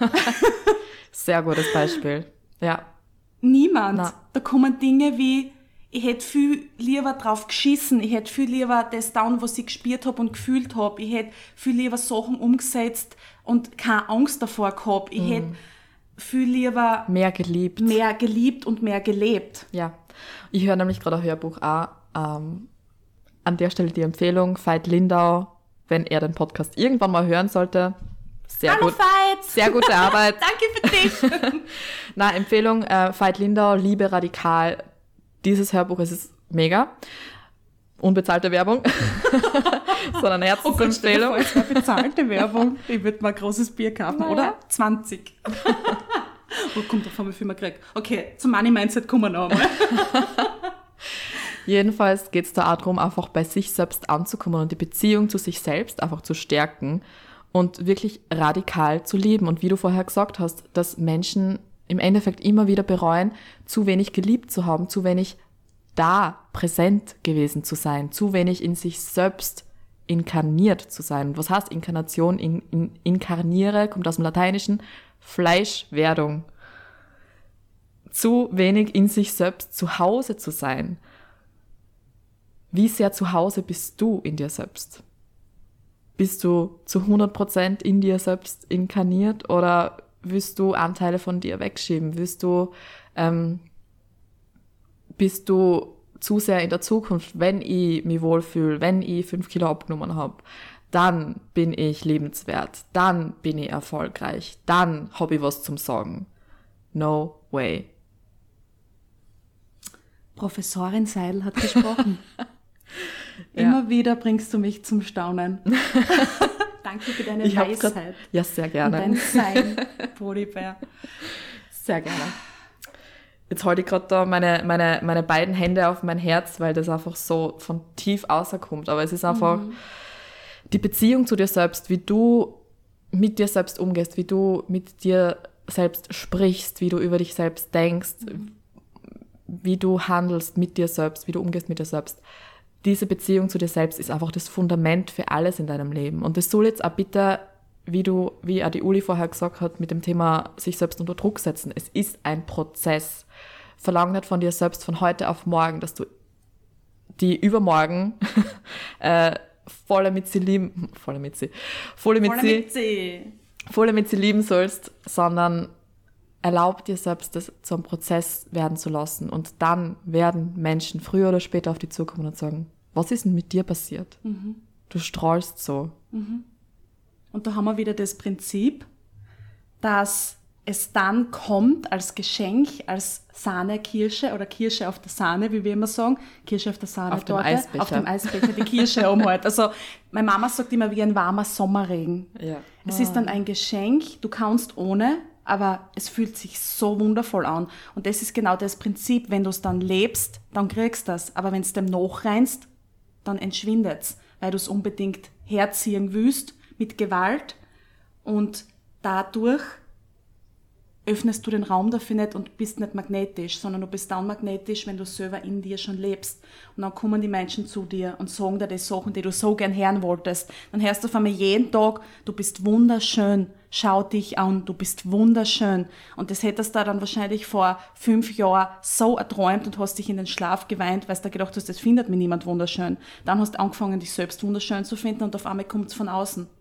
[1.12, 2.24] Sehr gutes Beispiel.
[2.62, 2.86] Ja.
[3.40, 3.98] Niemand.
[3.98, 4.12] Na.
[4.32, 5.52] Da kommen Dinge wie,
[5.90, 10.06] ich hätte viel lieber drauf geschissen, ich hätte viel lieber das down, was ich gespürt
[10.06, 15.12] habe und gefühlt habe, ich hätte viel lieber Sachen umgesetzt und keine Angst davor gehabt,
[15.12, 15.32] ich mm.
[15.32, 15.48] hätte
[16.16, 17.80] viel lieber mehr geliebt.
[17.80, 19.66] Mehr geliebt und mehr gelebt.
[19.72, 19.92] Ja.
[20.52, 21.88] Ich höre nämlich gerade ein Hörbuch auch.
[22.14, 22.68] Ähm,
[23.44, 25.48] an der Stelle die Empfehlung, Veit Lindau,
[25.88, 27.94] wenn er den Podcast irgendwann mal hören sollte.
[28.58, 28.98] Sehr Hallo gut.
[28.98, 29.44] Veit!
[29.44, 30.36] Sehr gute Arbeit.
[30.40, 31.62] Danke für dich.
[32.14, 34.82] Na, Empfehlung, äh, Veit Lindau, Liebe radikal.
[35.44, 36.90] Dieses Hörbuch ist mega.
[37.98, 38.82] Unbezahlte Werbung,
[40.12, 41.34] sondern Herzensempfehlung.
[41.34, 42.78] Oh Gott, bezahlte Werbung.
[42.88, 44.32] Ich würde mal ein großes Bier kaufen, naja.
[44.32, 44.54] oder?
[44.68, 45.36] 20.
[46.76, 47.80] oh, kommt davon, wie viel man kriegt.
[47.94, 49.68] Okay, zum Money Mindset kommen wir noch einmal.
[51.66, 55.36] Jedenfalls geht es da auch darum, einfach bei sich selbst anzukommen und die Beziehung zu
[55.36, 57.02] sich selbst einfach zu stärken
[57.52, 59.48] und wirklich radikal zu leben.
[59.48, 61.58] Und wie du vorher gesagt hast, dass Menschen
[61.88, 63.32] im Endeffekt immer wieder bereuen,
[63.64, 65.36] zu wenig geliebt zu haben, zu wenig
[65.96, 69.64] da präsent gewesen zu sein, zu wenig in sich selbst
[70.06, 71.36] inkarniert zu sein.
[71.36, 72.38] Was heißt Inkarnation?
[72.38, 74.82] In, in, inkarniere kommt aus dem Lateinischen
[75.18, 76.44] Fleischwerdung.
[78.10, 80.96] Zu wenig in sich selbst zu Hause zu sein.
[82.72, 85.02] Wie sehr zu Hause bist du in dir selbst?
[86.20, 92.18] Bist du zu 100% in dir selbst inkarniert oder willst du Anteile von dir wegschieben?
[92.18, 92.74] Willst du,
[93.16, 93.60] ähm,
[95.16, 99.68] bist du zu sehr in der Zukunft, wenn ich mich wohlfühle, wenn ich fünf Kilo
[99.68, 100.42] abgenommen habe,
[100.90, 106.26] dann bin ich lebenswert, dann bin ich erfolgreich, dann habe ich was zum Sagen.
[106.92, 107.88] No way.
[110.36, 112.18] Professorin Seidel hat gesprochen.
[113.54, 113.88] Immer ja.
[113.88, 115.58] wieder bringst du mich zum Staunen.
[116.82, 117.94] Danke für deine ich Weisheit.
[117.94, 118.96] Grad, ja, sehr gerne.
[118.96, 119.76] Und dein Sein,
[120.18, 120.76] Bodybär.
[121.70, 122.22] Sehr gerne.
[123.48, 126.88] Jetzt halte ich gerade da meine, meine, meine beiden Hände auf mein Herz, weil das
[126.88, 128.88] einfach so von tief außerkommt.
[128.88, 129.72] Aber es ist einfach mhm.
[130.72, 132.54] die Beziehung zu dir selbst, wie du
[133.10, 137.74] mit dir selbst umgehst, wie du mit dir selbst sprichst, wie du über dich selbst
[137.74, 138.52] denkst, mhm.
[139.46, 142.20] wie du handelst mit dir selbst, wie du umgehst mit dir selbst.
[142.84, 146.22] Diese Beziehung zu dir selbst ist einfach das Fundament für alles in deinem Leben.
[146.22, 147.40] Und das soll jetzt auch bitte,
[147.84, 151.14] wie du, wie auch die Uli vorher gesagt hat, mit dem Thema sich selbst unter
[151.14, 151.72] Druck setzen.
[151.74, 153.26] Es ist ein Prozess
[153.76, 156.04] verlang nicht von dir selbst von heute auf morgen, dass du
[157.20, 158.14] die übermorgen
[158.98, 159.34] äh,
[159.86, 161.50] voll mit sie lieben, voll mit sie,
[161.96, 163.32] voll mit, Voll sie, mit sie.
[163.70, 165.70] voll mit sie lieben sollst, sondern
[166.42, 169.28] erlaub dir selbst, das zum Prozess werden zu lassen.
[169.28, 173.34] Und dann werden Menschen früher oder später auf dich zukommen und sagen, was ist denn
[173.34, 174.18] mit dir passiert?
[174.88, 175.90] Du strahlst so.
[177.32, 178.84] Und da haben wir wieder das Prinzip,
[179.80, 185.72] dass es dann kommt als Geschenk, als Sahnekirsche oder Kirsche auf der Sahne, wie wir
[185.72, 187.82] immer sagen, Kirsche auf der Sahne Auf dem Eisbecher.
[187.82, 189.44] auf dem Eisbecher, die Kirsche oben halt.
[189.46, 189.70] Also
[190.10, 192.26] meine Mama sagt immer wie ein warmer Sommerregen.
[192.38, 192.58] Ja.
[192.86, 195.18] Es ist dann ein Geschenk, du kannst ohne,
[195.50, 197.68] aber es fühlt sich so wundervoll an.
[197.96, 201.34] Und das ist genau das Prinzip, wenn du es dann lebst, dann kriegst du das.
[201.34, 202.68] Aber wenn es dem nachreinst,
[203.24, 207.56] dann entschwindet's, weil du es unbedingt herziehen willst mit Gewalt
[208.22, 208.64] und
[209.02, 209.62] dadurch
[211.06, 214.86] öffnest du den Raum dafür nicht und bist nicht magnetisch, sondern du bist dann magnetisch,
[214.86, 216.42] wenn du selber in dir schon lebst.
[216.76, 219.56] Und dann kommen die Menschen zu dir und sagen dir die Sachen, die du so
[219.56, 220.52] gern hören wolltest.
[220.72, 225.10] Dann hörst du auf einmal jeden Tag, du bist wunderschön, schau dich an, du bist
[225.10, 225.86] wunderschön.
[226.16, 230.18] Und das hättest du dann wahrscheinlich vor fünf Jahren so erträumt und hast dich in
[230.18, 232.98] den Schlaf geweint, weil du gedacht hast, das findet mir niemand wunderschön.
[233.24, 236.08] Dann hast du angefangen, dich selbst wunderschön zu finden und auf einmal kommt es von
[236.08, 236.59] außen.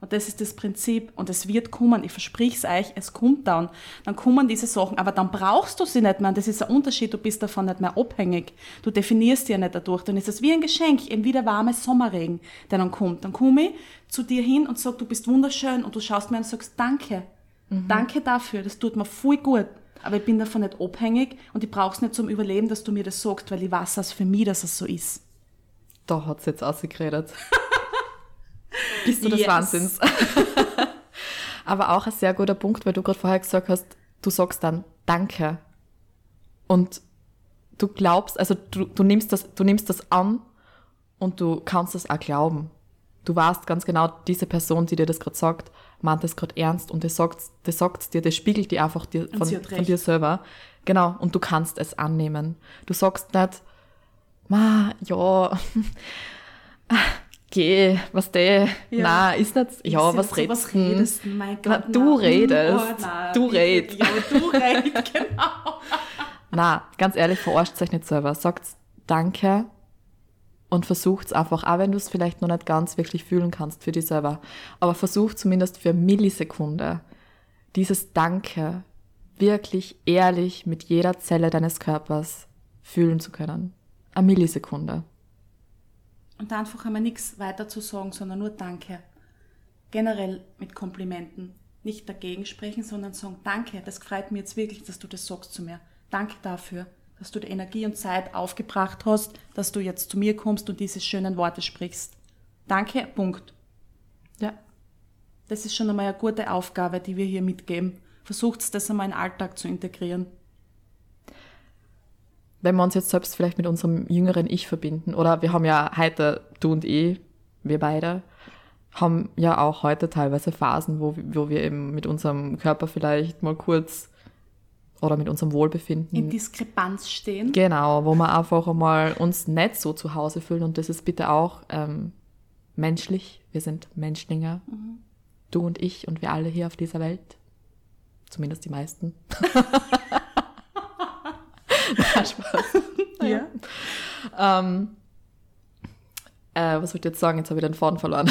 [0.00, 1.12] Und das ist das Prinzip.
[1.16, 2.04] Und es wird kommen.
[2.04, 3.68] Ich versprich es euch, es kommt dann.
[4.04, 4.98] Dann kommen diese Sachen.
[4.98, 6.28] Aber dann brauchst du sie nicht mehr.
[6.30, 7.12] Und das ist ein Unterschied.
[7.12, 8.52] Du bist davon nicht mehr abhängig.
[8.82, 10.02] Du definierst dich ja nicht dadurch.
[10.02, 13.24] Dann ist es wie ein Geschenk, eben wie der warme Sommerregen, der dann kommt.
[13.24, 13.74] Dann komme ich
[14.08, 15.84] zu dir hin und sag, du bist wunderschön.
[15.84, 17.22] Und du schaust mir an und sagst, danke.
[17.70, 18.62] Danke dafür.
[18.62, 19.66] Das tut mir voll gut.
[20.02, 23.04] Aber ich bin davon nicht abhängig und ich brauch's nicht zum Überleben, dass du mir
[23.04, 25.22] das sagst, weil ich weiß es für mich, dass es so ist.
[26.06, 27.32] Da hat's jetzt ausgeredet.
[29.04, 29.48] Bist du des Yes.
[29.48, 29.98] Wahnsinns.
[31.64, 33.86] Aber auch ein sehr guter Punkt, weil du gerade vorher gesagt hast,
[34.22, 35.58] du sagst dann Danke.
[36.66, 37.00] Und
[37.78, 40.40] du glaubst, also du, du, nimmst das, du nimmst das an
[41.18, 42.70] und du kannst das auch glauben.
[43.24, 46.90] Du weißt ganz genau, diese Person, die dir das gerade sagt, meint das gerade ernst
[46.90, 50.40] und das sagt, das sagt dir, das spiegelt dir einfach dir, von, von dir selber.
[50.84, 52.56] Genau, und du kannst es annehmen.
[52.86, 53.62] Du sagst nicht,
[54.48, 55.50] ma, ja,
[57.50, 59.02] geh, was de, Ja.
[59.02, 60.78] na, ist nicht, ja, was redest was du?
[60.78, 61.28] redest du?
[61.30, 62.16] Mein Na, Gott, du na.
[62.16, 62.84] redest.
[62.90, 63.58] Oh, na, Du bitte.
[63.58, 63.94] red.
[63.98, 65.80] Ja, du redest, genau.
[66.50, 68.34] Na, ganz ehrlich, verarscht euch nicht selber.
[68.34, 68.66] Sagt
[69.06, 69.64] Danke
[70.70, 73.92] und versucht's einfach, auch wenn du es vielleicht noch nicht ganz wirklich fühlen kannst für
[73.92, 74.40] dich selber,
[74.80, 77.00] aber versucht zumindest für Millisekunde
[77.76, 78.82] dieses Danke
[79.38, 82.48] wirklich ehrlich mit jeder Zelle deines Körpers
[82.82, 83.72] fühlen zu können.
[84.14, 85.04] Eine Millisekunde.
[86.38, 89.00] Und einfach einmal nichts weiter zu sagen, sondern nur Danke.
[89.90, 91.54] Generell mit Komplimenten.
[91.82, 93.82] Nicht dagegen sprechen, sondern sagen Danke.
[93.84, 95.80] Das freut mich jetzt wirklich, dass du das sagst zu mir.
[96.10, 96.86] Danke dafür,
[97.18, 100.80] dass du die Energie und Zeit aufgebracht hast, dass du jetzt zu mir kommst und
[100.80, 102.14] diese schönen Worte sprichst.
[102.66, 103.52] Danke, Punkt.
[104.38, 104.52] Ja.
[105.48, 107.98] Das ist schon einmal eine gute Aufgabe, die wir hier mitgeben.
[108.24, 110.26] Versucht das einmal in den Alltag zu integrieren.
[112.60, 115.90] Wenn wir uns jetzt selbst vielleicht mit unserem jüngeren Ich verbinden, oder wir haben ja
[115.96, 117.20] heute, du und ich,
[117.62, 118.22] wir beide,
[118.92, 123.54] haben ja auch heute teilweise Phasen, wo, wo wir eben mit unserem Körper vielleicht mal
[123.54, 124.10] kurz
[125.00, 126.16] oder mit unserem Wohlbefinden.
[126.18, 127.52] In Diskrepanz stehen.
[127.52, 131.30] Genau, wo wir einfach einmal uns nicht so zu Hause fühlen und das ist bitte
[131.30, 132.12] auch ähm,
[132.74, 133.40] menschlich.
[133.52, 134.60] Wir sind Menschlinge.
[135.50, 137.36] Du und ich und wir alle hier auf dieser Welt.
[138.28, 139.14] Zumindest die meisten.
[141.96, 142.64] Na, Spaß.
[143.20, 143.48] Ja.
[144.38, 144.96] Ähm,
[146.54, 147.38] äh, was wollte ich jetzt sagen?
[147.38, 148.30] Jetzt habe ich den Faden verloren.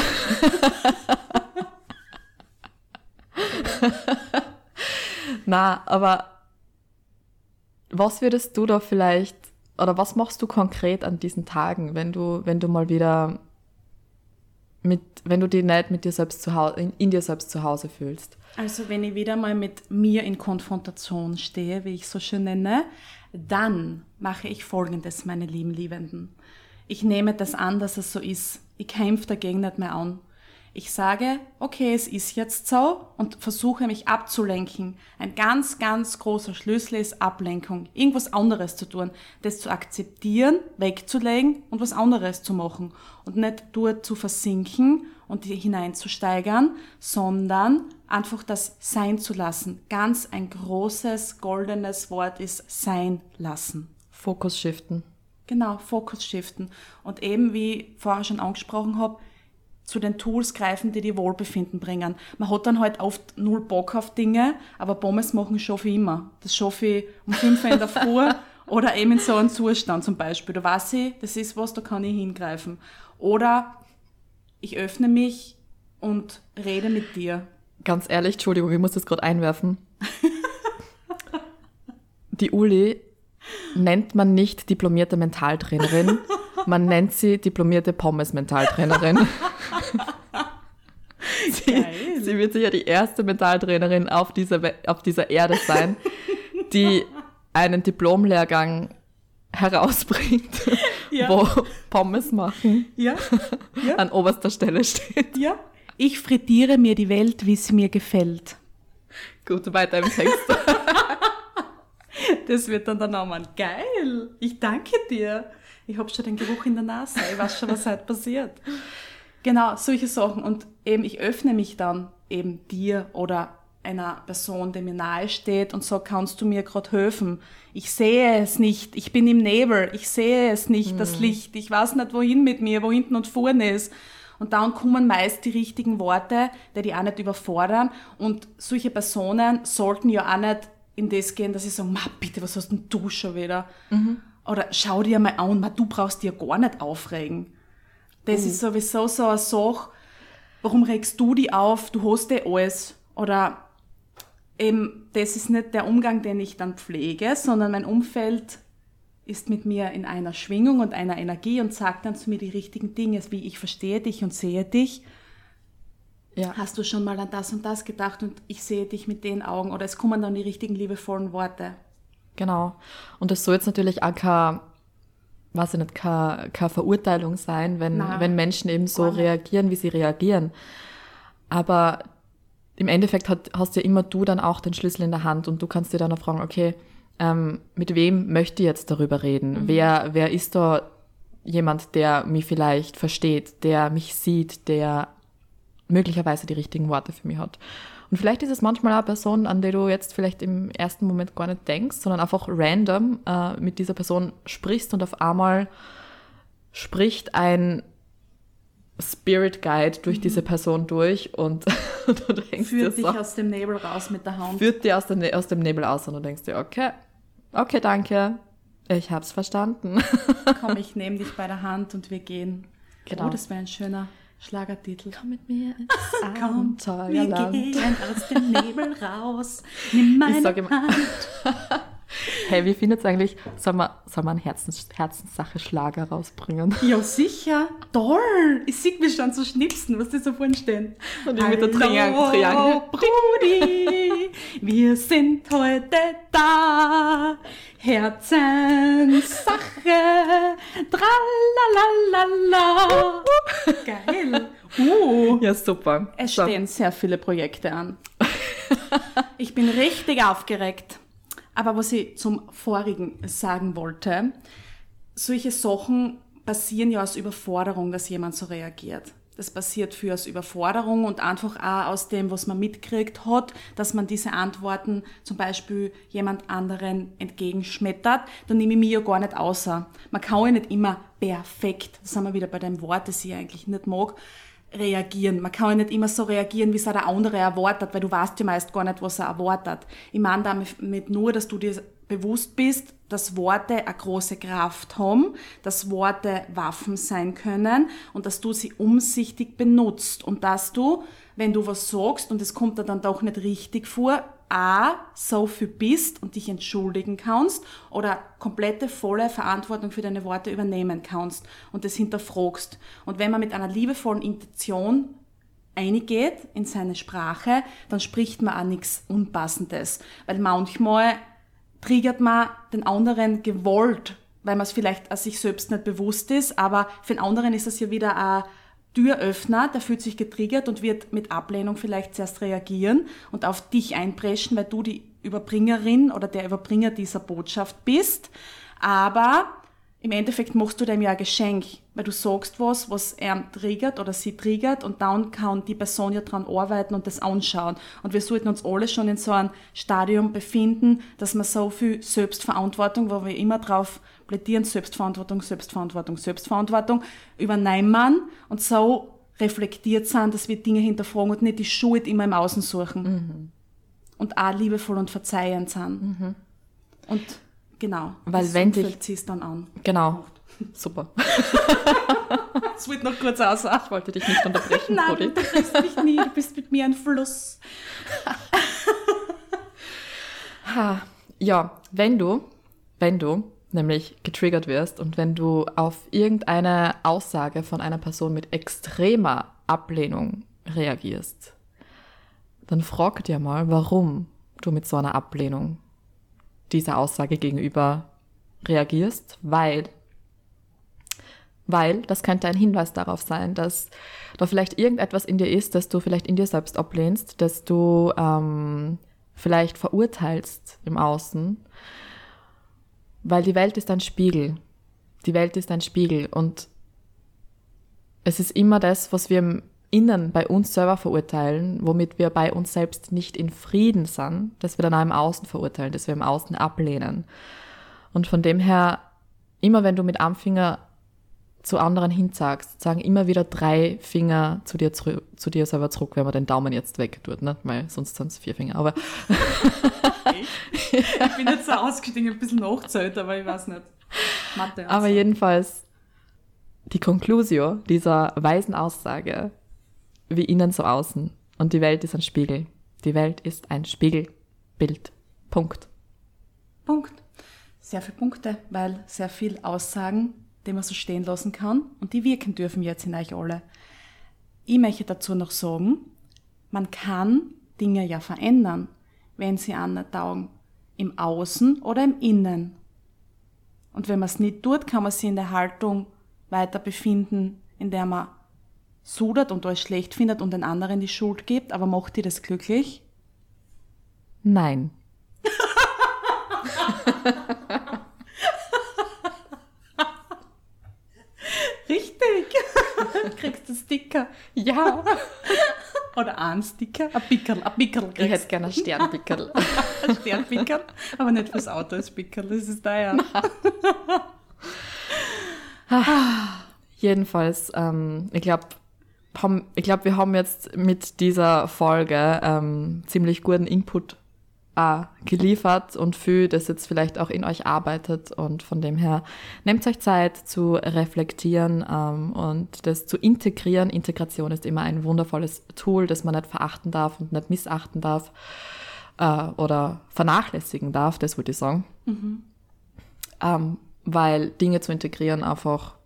[5.44, 6.24] Na, aber
[7.90, 9.36] was würdest du da vielleicht
[9.78, 13.38] oder was machst du konkret an diesen Tagen, wenn du, wenn du mal wieder
[14.82, 17.62] mit, wenn du dich nicht mit dir selbst zu Hause, in, in dir selbst zu
[17.62, 18.36] Hause fühlst?
[18.56, 22.84] Also wenn ich wieder mal mit mir in Konfrontation stehe, wie ich so schön nenne,
[23.32, 26.34] dann mache ich Folgendes, meine lieben Liebenden.
[26.86, 28.60] Ich nehme das an, dass es so ist.
[28.78, 30.20] Ich kämpfe dagegen nicht mehr an.
[30.74, 34.96] Ich sage, okay, es ist jetzt so und versuche mich abzulenken.
[35.18, 37.88] Ein ganz, ganz großer Schlüssel ist Ablenkung.
[37.94, 39.10] Irgendwas anderes zu tun.
[39.42, 42.92] Das zu akzeptieren, wegzulegen und was anderes zu machen.
[43.24, 49.80] Und nicht dort zu versinken und hineinzusteigern, sondern einfach das sein zu lassen.
[49.88, 53.88] Ganz ein großes, goldenes Wort ist sein lassen.
[54.10, 55.02] Fokus shiften.
[55.46, 56.70] Genau, Fokus shiften.
[57.04, 59.18] Und eben, wie ich vorher schon angesprochen habe,
[59.84, 62.14] zu den Tools greifen, die die Wohlbefinden bringen.
[62.36, 66.30] Man hat dann halt oft null Bock auf Dinge, aber Pommes machen schaffe ich immer.
[66.40, 68.28] Das schaffe ich um 5 Uhr in der Früh
[68.66, 70.54] oder eben in so einem Zustand zum Beispiel.
[70.54, 72.76] Da weiß ich, das ist was, da kann ich hingreifen.
[73.18, 73.76] Oder
[74.60, 75.56] ich öffne mich
[76.00, 77.46] und rede mit dir.
[77.84, 79.78] Ganz ehrlich, Entschuldigung, ich muss das gerade einwerfen.
[82.30, 83.00] Die Uli
[83.74, 86.18] nennt man nicht diplomierte Mentaltrainerin,
[86.66, 89.26] man nennt sie diplomierte Pommes-Mentaltrainerin.
[91.50, 91.84] sie,
[92.22, 95.96] sie, wird sicher die erste Mentaltrainerin auf dieser, auf dieser Erde sein,
[96.72, 97.04] die
[97.52, 98.90] einen Diplomlehrgang
[99.54, 100.70] herausbringt,
[101.10, 101.28] ja.
[101.28, 101.46] wo
[101.90, 103.16] Pommes machen ja.
[103.86, 103.96] Ja.
[103.96, 105.36] an oberster Stelle steht.
[105.36, 105.58] Ja.
[106.00, 108.56] Ich frittiere mir die Welt, wie sie mir gefällt.
[109.44, 110.38] Gut, weiter im Text.
[112.46, 113.42] das wird dann der Name.
[113.56, 114.30] Geil.
[114.38, 115.50] Ich danke dir.
[115.88, 117.18] Ich habe schon den Geruch in der Nase.
[117.32, 118.52] Ich weiß schon, was heute passiert.
[119.42, 120.44] Genau, solche Sachen.
[120.44, 125.74] Und eben, ich öffne mich dann eben dir oder einer Person, die mir nahe steht
[125.74, 127.40] und so kannst du mir gerade helfen.
[127.74, 130.98] Ich sehe es nicht, ich bin im Nebel, ich sehe es nicht, mhm.
[130.98, 133.92] das Licht, ich weiß nicht wohin mit mir, wo hinten und vorne ist.
[134.38, 137.90] Und dann kommen meist die richtigen Worte, die die auch nicht überfordern.
[138.18, 142.42] Und solche Personen sollten ja auch nicht in das gehen, dass sie sagen, ma bitte,
[142.42, 143.68] was hast denn du schon wieder?
[143.90, 144.18] Mhm.
[144.44, 147.52] Oder schau dir mal an, ma, du brauchst dir gar nicht aufregen.
[148.24, 148.46] Das mhm.
[148.48, 149.90] ist sowieso so eine Sache,
[150.62, 151.90] warum regst du die auf?
[151.90, 152.94] Du hast eh alles.
[153.14, 153.68] Oder
[154.58, 158.58] eben, das ist nicht der Umgang, den ich dann pflege, sondern mein Umfeld
[159.28, 162.48] ist mit mir in einer Schwingung und einer Energie und sagt dann zu mir die
[162.48, 165.02] richtigen Dinge, wie ich verstehe dich und sehe dich.
[166.34, 166.54] Ja.
[166.56, 169.42] Hast du schon mal an das und das gedacht und ich sehe dich mit den
[169.42, 171.74] Augen oder es kommen dann die richtigen liebevollen Worte.
[172.36, 172.76] Genau.
[173.18, 174.60] Und das soll jetzt natürlich auch kein,
[175.52, 179.88] weiß ich nicht, keine, keine Verurteilung sein, wenn, wenn Menschen eben so reagieren, wie sie
[179.88, 180.52] reagieren.
[181.48, 181.98] Aber
[182.76, 185.60] im Endeffekt hat, hast ja immer du dann auch den Schlüssel in der Hand und
[185.60, 186.74] du kannst dir dann auch fragen, okay,
[187.18, 189.52] ähm, mit wem möchte ich jetzt darüber reden?
[189.52, 189.68] Mhm.
[189.68, 190.90] Wer, wer ist da
[191.44, 195.08] jemand, der mich vielleicht versteht, der mich sieht, der
[195.88, 197.58] möglicherweise die richtigen Worte für mich hat?
[198.10, 201.34] Und vielleicht ist es manchmal eine Person, an die du jetzt vielleicht im ersten Moment
[201.34, 205.68] gar nicht denkst, sondern einfach random äh, mit dieser Person sprichst und auf einmal
[206.72, 207.82] spricht ein
[209.00, 210.22] Spirit Guide durch mhm.
[210.22, 211.66] diese Person durch und
[212.06, 214.58] du denkst Führt dir so, dich aus dem Nebel raus mit der Hand.
[214.58, 216.90] Führt dir aus, der, aus dem Nebel aus und du denkst dir, okay,
[217.52, 218.38] okay, danke,
[218.88, 220.02] ich hab's verstanden.
[220.60, 222.66] Komm, ich nehme dich bei der Hand und wir gehen.
[223.04, 223.26] Genau.
[223.26, 224.08] Oh, das wäre ein schöner
[224.38, 225.10] Schlagertitel.
[225.18, 225.90] Komm mit mir ins
[226.22, 227.34] Abenteuerland.
[227.34, 229.62] Komm, wir gehen aus dem Nebel raus.
[229.92, 230.94] Nimm meine Hand.
[232.48, 236.74] Hey, wie findet es eigentlich, soll man, soll man Herzens, Herzenssache-Schlager rausbringen?
[236.82, 237.68] Ja, sicher.
[237.92, 238.62] Toll.
[238.66, 240.96] Ich sehe mich schon so schnipsen, was die so vorhin stehen.
[241.26, 242.30] Und ich mit der Triangel.
[242.30, 242.82] Triangel.
[242.90, 244.30] Brudi,
[244.62, 245.96] wir sind heute
[246.32, 247.36] da.
[247.76, 249.58] Herzenssache.
[252.50, 253.22] Tralalala.
[253.84, 254.48] Geil.
[254.78, 255.38] Uh.
[255.40, 256.12] Ja, super.
[256.16, 257.96] Es stehen sehr viele Projekte an.
[259.36, 260.98] Ich bin richtig aufgeregt.
[261.58, 264.32] Aber was ich zum vorigen sagen wollte,
[265.16, 269.12] solche Sachen passieren ja aus Überforderung, dass jemand so reagiert.
[269.36, 273.92] Das passiert für aus Überforderung und einfach auch aus dem, was man mitkriegt hat, dass
[273.92, 278.20] man diese Antworten zum Beispiel jemand anderen entgegenschmettert.
[278.46, 279.88] Da nehme ich mich ja gar nicht außer.
[280.12, 283.34] Man kann ja nicht immer perfekt, das sind wir wieder bei dem Wort, das ich
[283.34, 284.14] eigentlich nicht mag,
[284.72, 285.40] reagieren.
[285.40, 288.38] Man kann ja nicht immer so reagieren, wie es der andere erwartet, weil du weißt
[288.38, 289.86] ja meist gar nicht, was er erwartet.
[290.12, 295.34] Ich meine damit nur, dass du dir bewusst bist, dass Worte eine große Kraft haben,
[295.62, 301.04] dass Worte Waffen sein können und dass du sie umsichtig benutzt und dass du,
[301.36, 305.46] wenn du was sagst und es kommt dir dann doch nicht richtig vor, A, so
[305.46, 311.46] viel bist und dich entschuldigen kannst oder komplette volle Verantwortung für deine Worte übernehmen kannst
[311.72, 312.78] und das hinterfragst.
[313.04, 315.14] Und wenn man mit einer liebevollen Intention
[315.74, 320.00] eingeht in seine Sprache, dann spricht man auch nichts Unpassendes.
[320.26, 321.14] Weil manchmal
[321.80, 326.58] triggert man den anderen gewollt, weil man es vielleicht als sich selbst nicht bewusst ist,
[326.58, 328.44] aber für den anderen ist es ja wieder ein
[328.94, 333.94] Türöffner, der fühlt sich getriggert und wird mit Ablehnung vielleicht zuerst reagieren und auf dich
[333.94, 338.30] einpreschen, weil du die Überbringerin oder der Überbringer dieser Botschaft bist.
[338.80, 339.46] Aber
[340.00, 343.98] im Endeffekt machst du dem ja ein Geschenk, weil du sagst was, was er triggert
[343.98, 347.74] oder sie triggert und dann kann die Person ja dran arbeiten und das anschauen.
[348.04, 352.00] Und wir sollten uns alle schon in so einem Stadium befinden, dass man so viel
[352.00, 357.02] Selbstverantwortung, wo wir immer drauf plädieren, Selbstverantwortung, Selbstverantwortung, Selbstverantwortung,
[357.36, 362.32] übernehmen und so reflektiert sind, dass wir Dinge hinterfragen und nicht die Schuld immer im
[362.32, 363.02] Außen suchen.
[363.02, 363.52] Mhm.
[364.16, 366.02] Und auch liebevoll und verzeihend sind.
[366.02, 366.34] Mhm.
[367.08, 367.22] Und
[367.78, 369.66] genau, Weil wenn dich, ziehst dann an.
[369.84, 370.24] Genau,
[370.72, 371.08] super.
[372.76, 373.64] Es wird noch kurz aus.
[373.64, 375.22] Ich wollte dich nicht unterbrechen, Nein, Brody.
[375.24, 376.16] du unterbrichst mich nie.
[376.16, 377.58] Du bist mit mir ein Fluss.
[380.74, 381.00] Ha,
[381.38, 382.44] Ja, wenn du,
[382.98, 388.52] wenn du nämlich getriggert wirst und wenn du auf irgendeine Aussage von einer Person mit
[388.52, 391.54] extremer Ablehnung reagierst,
[392.66, 394.26] dann frag dir mal, warum
[394.62, 395.78] du mit so einer Ablehnung
[396.72, 398.10] dieser Aussage gegenüber
[398.66, 399.84] reagierst, weil
[401.70, 403.90] weil das könnte ein Hinweis darauf sein, dass
[404.38, 408.10] da vielleicht irgendetwas in dir ist, das du vielleicht in dir selbst ablehnst, dass du
[408.16, 408.98] ähm,
[409.34, 411.58] vielleicht verurteilst im Außen,
[413.22, 414.54] weil die Welt ist ein Spiegel.
[415.26, 416.68] Die Welt ist ein Spiegel und
[418.24, 422.72] es ist immer das, was wir Innen bei uns selber verurteilen, womit wir bei uns
[422.72, 426.22] selbst nicht in Frieden sind, dass wir dann auch im Außen verurteilen, dass wir im
[426.22, 427.24] Außen ablehnen.
[428.12, 428.98] Und von dem her,
[429.60, 430.78] immer wenn du mit einem Finger
[431.62, 436.12] zu anderen hinzeigst, sagen immer wieder drei Finger zu dir, zurück, zu dir selber zurück,
[436.14, 437.56] wenn man den Daumen jetzt weg tut, ne?
[437.62, 438.76] weil sonst sind es vier Finger.
[438.76, 438.94] Aber
[440.92, 443.82] Ich bin jetzt so ausgestiegen, ein bisschen nachgezählt, aber ich weiß nicht.
[444.56, 444.88] Mathe.
[444.88, 445.84] Aber jedenfalls,
[446.86, 449.50] die Conclusio dieser weisen Aussage,
[450.28, 451.30] wie innen so außen.
[451.58, 452.66] Und die Welt ist ein Spiegel.
[453.04, 455.12] Die Welt ist ein Spiegelbild.
[455.50, 455.88] Punkt.
[456.84, 457.22] Punkt.
[457.80, 460.34] Sehr viele Punkte, weil sehr viel Aussagen,
[460.66, 463.62] die man so stehen lassen kann und die wirken dürfen jetzt in euch alle.
[464.64, 465.98] Ich möchte dazu noch sagen,
[466.70, 468.88] man kann Dinge ja verändern,
[469.36, 470.50] wenn sie anderen taugen.
[470.96, 472.74] Im Außen oder im Innen.
[473.92, 476.06] Und wenn man es nicht tut, kann man sich in der Haltung
[476.50, 478.28] weiter befinden, in der man
[479.08, 482.42] sudert und alles schlecht findet und den anderen die Schuld gibt, aber macht die das
[482.42, 483.02] glücklich?
[484.42, 484.90] Nein.
[491.88, 492.54] Richtig!
[493.36, 494.26] Kriegst du Sticker.
[494.54, 495.02] Ja.
[496.14, 497.08] Oder einen Sticker.
[497.12, 497.62] Ein Pickerl.
[497.62, 499.52] Ein Pickerl Ich hätte gerne einen Sternpickel.
[500.06, 500.84] Ein Sternpickerl.
[501.16, 502.46] Aber nicht fürs Auto als Pickerl.
[502.46, 503.16] Das ist da ja.
[506.98, 508.66] Jedenfalls, ähm, ich glaube,
[509.42, 514.16] haben, ich glaube, wir haben jetzt mit dieser Folge ähm, ziemlich guten Input
[514.78, 518.30] äh, geliefert und viel, das jetzt vielleicht auch in euch arbeitet.
[518.30, 519.24] Und von dem her,
[519.64, 523.90] nehmt euch Zeit zu reflektieren ähm, und das zu integrieren.
[523.90, 528.30] Integration ist immer ein wundervolles Tool, das man nicht verachten darf und nicht missachten darf
[529.18, 531.84] äh, oder vernachlässigen darf, das würde ich sagen.
[533.42, 535.97] Ähm, weil Dinge zu integrieren einfach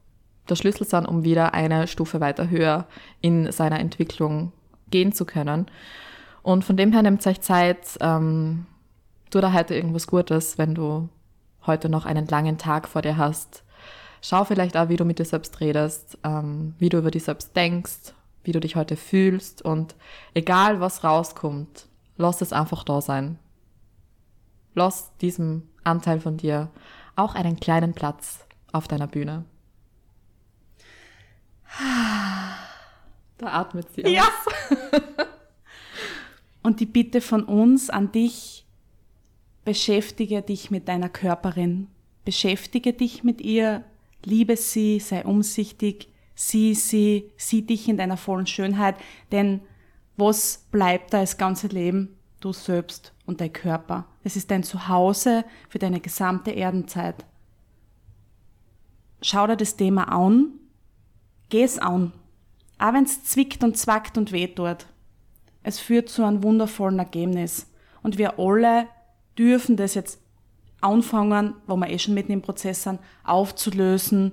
[0.49, 2.87] der Schlüssel sind, um wieder eine Stufe weiter höher
[3.21, 4.53] in seiner Entwicklung
[4.91, 5.67] gehen zu können.
[6.43, 8.67] Und von dem her nimmt euch Zeit, ähm,
[9.31, 11.09] tu da heute irgendwas Gutes, wenn du
[11.67, 13.65] heute noch einen langen Tag vor dir hast.
[14.21, 17.57] Schau vielleicht auch, wie du mit dir selbst redest, ähm, wie du über dich selbst
[17.57, 18.15] denkst,
[18.45, 19.95] wie du dich heute fühlst und
[20.35, 21.87] egal was rauskommt,
[22.17, 23.39] lass es einfach da sein.
[24.75, 26.69] Lass diesem Anteil von dir
[27.15, 29.45] auch einen kleinen Platz auf deiner Bühne.
[33.43, 34.23] Da atmet sie Ja.
[34.23, 34.55] aus.
[36.63, 38.65] Und die Bitte von uns an dich,
[39.65, 41.89] beschäftige dich mit deiner Körperin.
[42.25, 43.85] Beschäftige dich mit ihr,
[44.25, 48.95] liebe sie, sei umsichtig, sieh sie, sieh dich in deiner vollen Schönheit,
[49.33, 49.61] denn
[50.17, 52.17] was bleibt da das ganze Leben?
[52.41, 54.07] Du selbst und dein Körper.
[54.23, 57.25] Es ist dein Zuhause für deine gesamte Erdenzeit.
[59.21, 60.53] Schau dir das Thema an,
[61.49, 62.13] geh es an,
[62.83, 64.87] auch wenn es zwickt und zwackt und weh tut.
[65.63, 67.71] Es führt zu einem wundervollen Ergebnis.
[68.03, 68.89] Und wir alle
[69.39, 70.19] dürfen das jetzt
[70.81, 74.33] anfangen, wo wir eh schon mitten im Prozess sind, aufzulösen,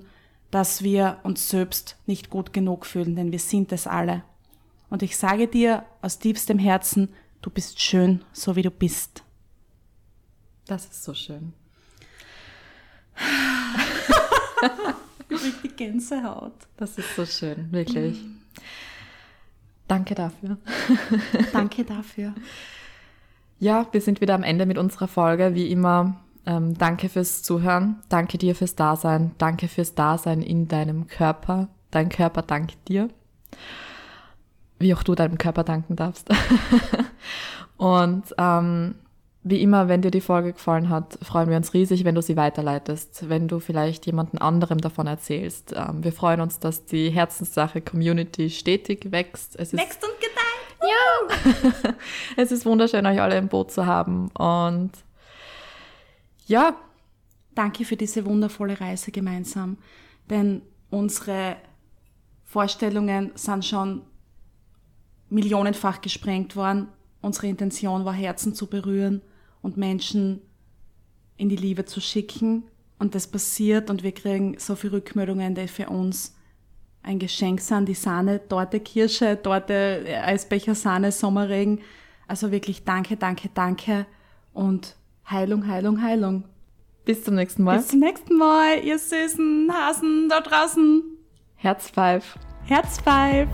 [0.50, 4.24] dass wir uns selbst nicht gut genug fühlen, denn wir sind es alle.
[4.90, 7.10] Und ich sage dir aus tiefstem Herzen,
[7.44, 9.24] du bist schön, so wie du bist.
[10.66, 11.54] Das ist so schön.
[15.64, 16.56] Die Gänsehaut.
[16.78, 18.20] Das ist so schön, wirklich.
[19.88, 20.58] Danke dafür.
[21.54, 22.34] Danke dafür.
[23.60, 25.56] Ja, wir sind wieder am Ende mit unserer Folge.
[25.56, 27.98] Wie immer, ähm, danke fürs Zuhören.
[28.08, 29.32] Danke dir fürs Dasein.
[29.38, 31.68] Danke fürs Dasein in deinem Körper.
[31.92, 33.10] Dein Körper dankt dir.
[34.78, 36.30] Wie auch du deinem Körper danken darfst.
[37.78, 38.96] Und ähm,
[39.44, 42.36] wie immer, wenn dir die Folge gefallen hat, freuen wir uns riesig, wenn du sie
[42.36, 45.74] weiterleitest, wenn du vielleicht jemanden anderem davon erzählst.
[45.76, 49.58] Ähm, wir freuen uns, dass die Herzenssache Community stetig wächst.
[49.58, 51.96] Es Wächst und gedeiht.
[52.38, 54.30] es ist wunderschön, euch alle im Boot zu haben.
[54.30, 54.92] Und
[56.48, 56.76] ja,
[57.60, 59.78] Danke für diese wundervolle Reise gemeinsam.
[60.30, 61.58] Denn unsere
[62.46, 64.04] Vorstellungen sind schon
[65.30, 66.88] millionenfach gesprengt worden.
[67.22, 69.22] Unsere Intention war, Herzen zu berühren
[69.62, 70.42] und Menschen
[71.38, 72.64] in die Liebe zu schicken.
[72.98, 76.36] Und das passiert und wir kriegen so viele Rückmeldungen, die für uns
[77.02, 77.88] ein Geschenk sind.
[77.88, 81.80] Die Sahne, Torte, Kirsche, Torte, Eisbecher, Sahne, Sommerregen.
[82.28, 84.06] Also wirklich danke, danke, danke
[84.54, 84.96] und
[85.30, 86.44] Heilung, Heilung, Heilung.
[87.06, 87.78] Bis zum nächsten Mal.
[87.78, 91.04] Bis zum nächsten Mal, ihr süßen Hasen da draußen.
[91.56, 92.38] Herz Five.
[92.66, 93.48] Herz Five.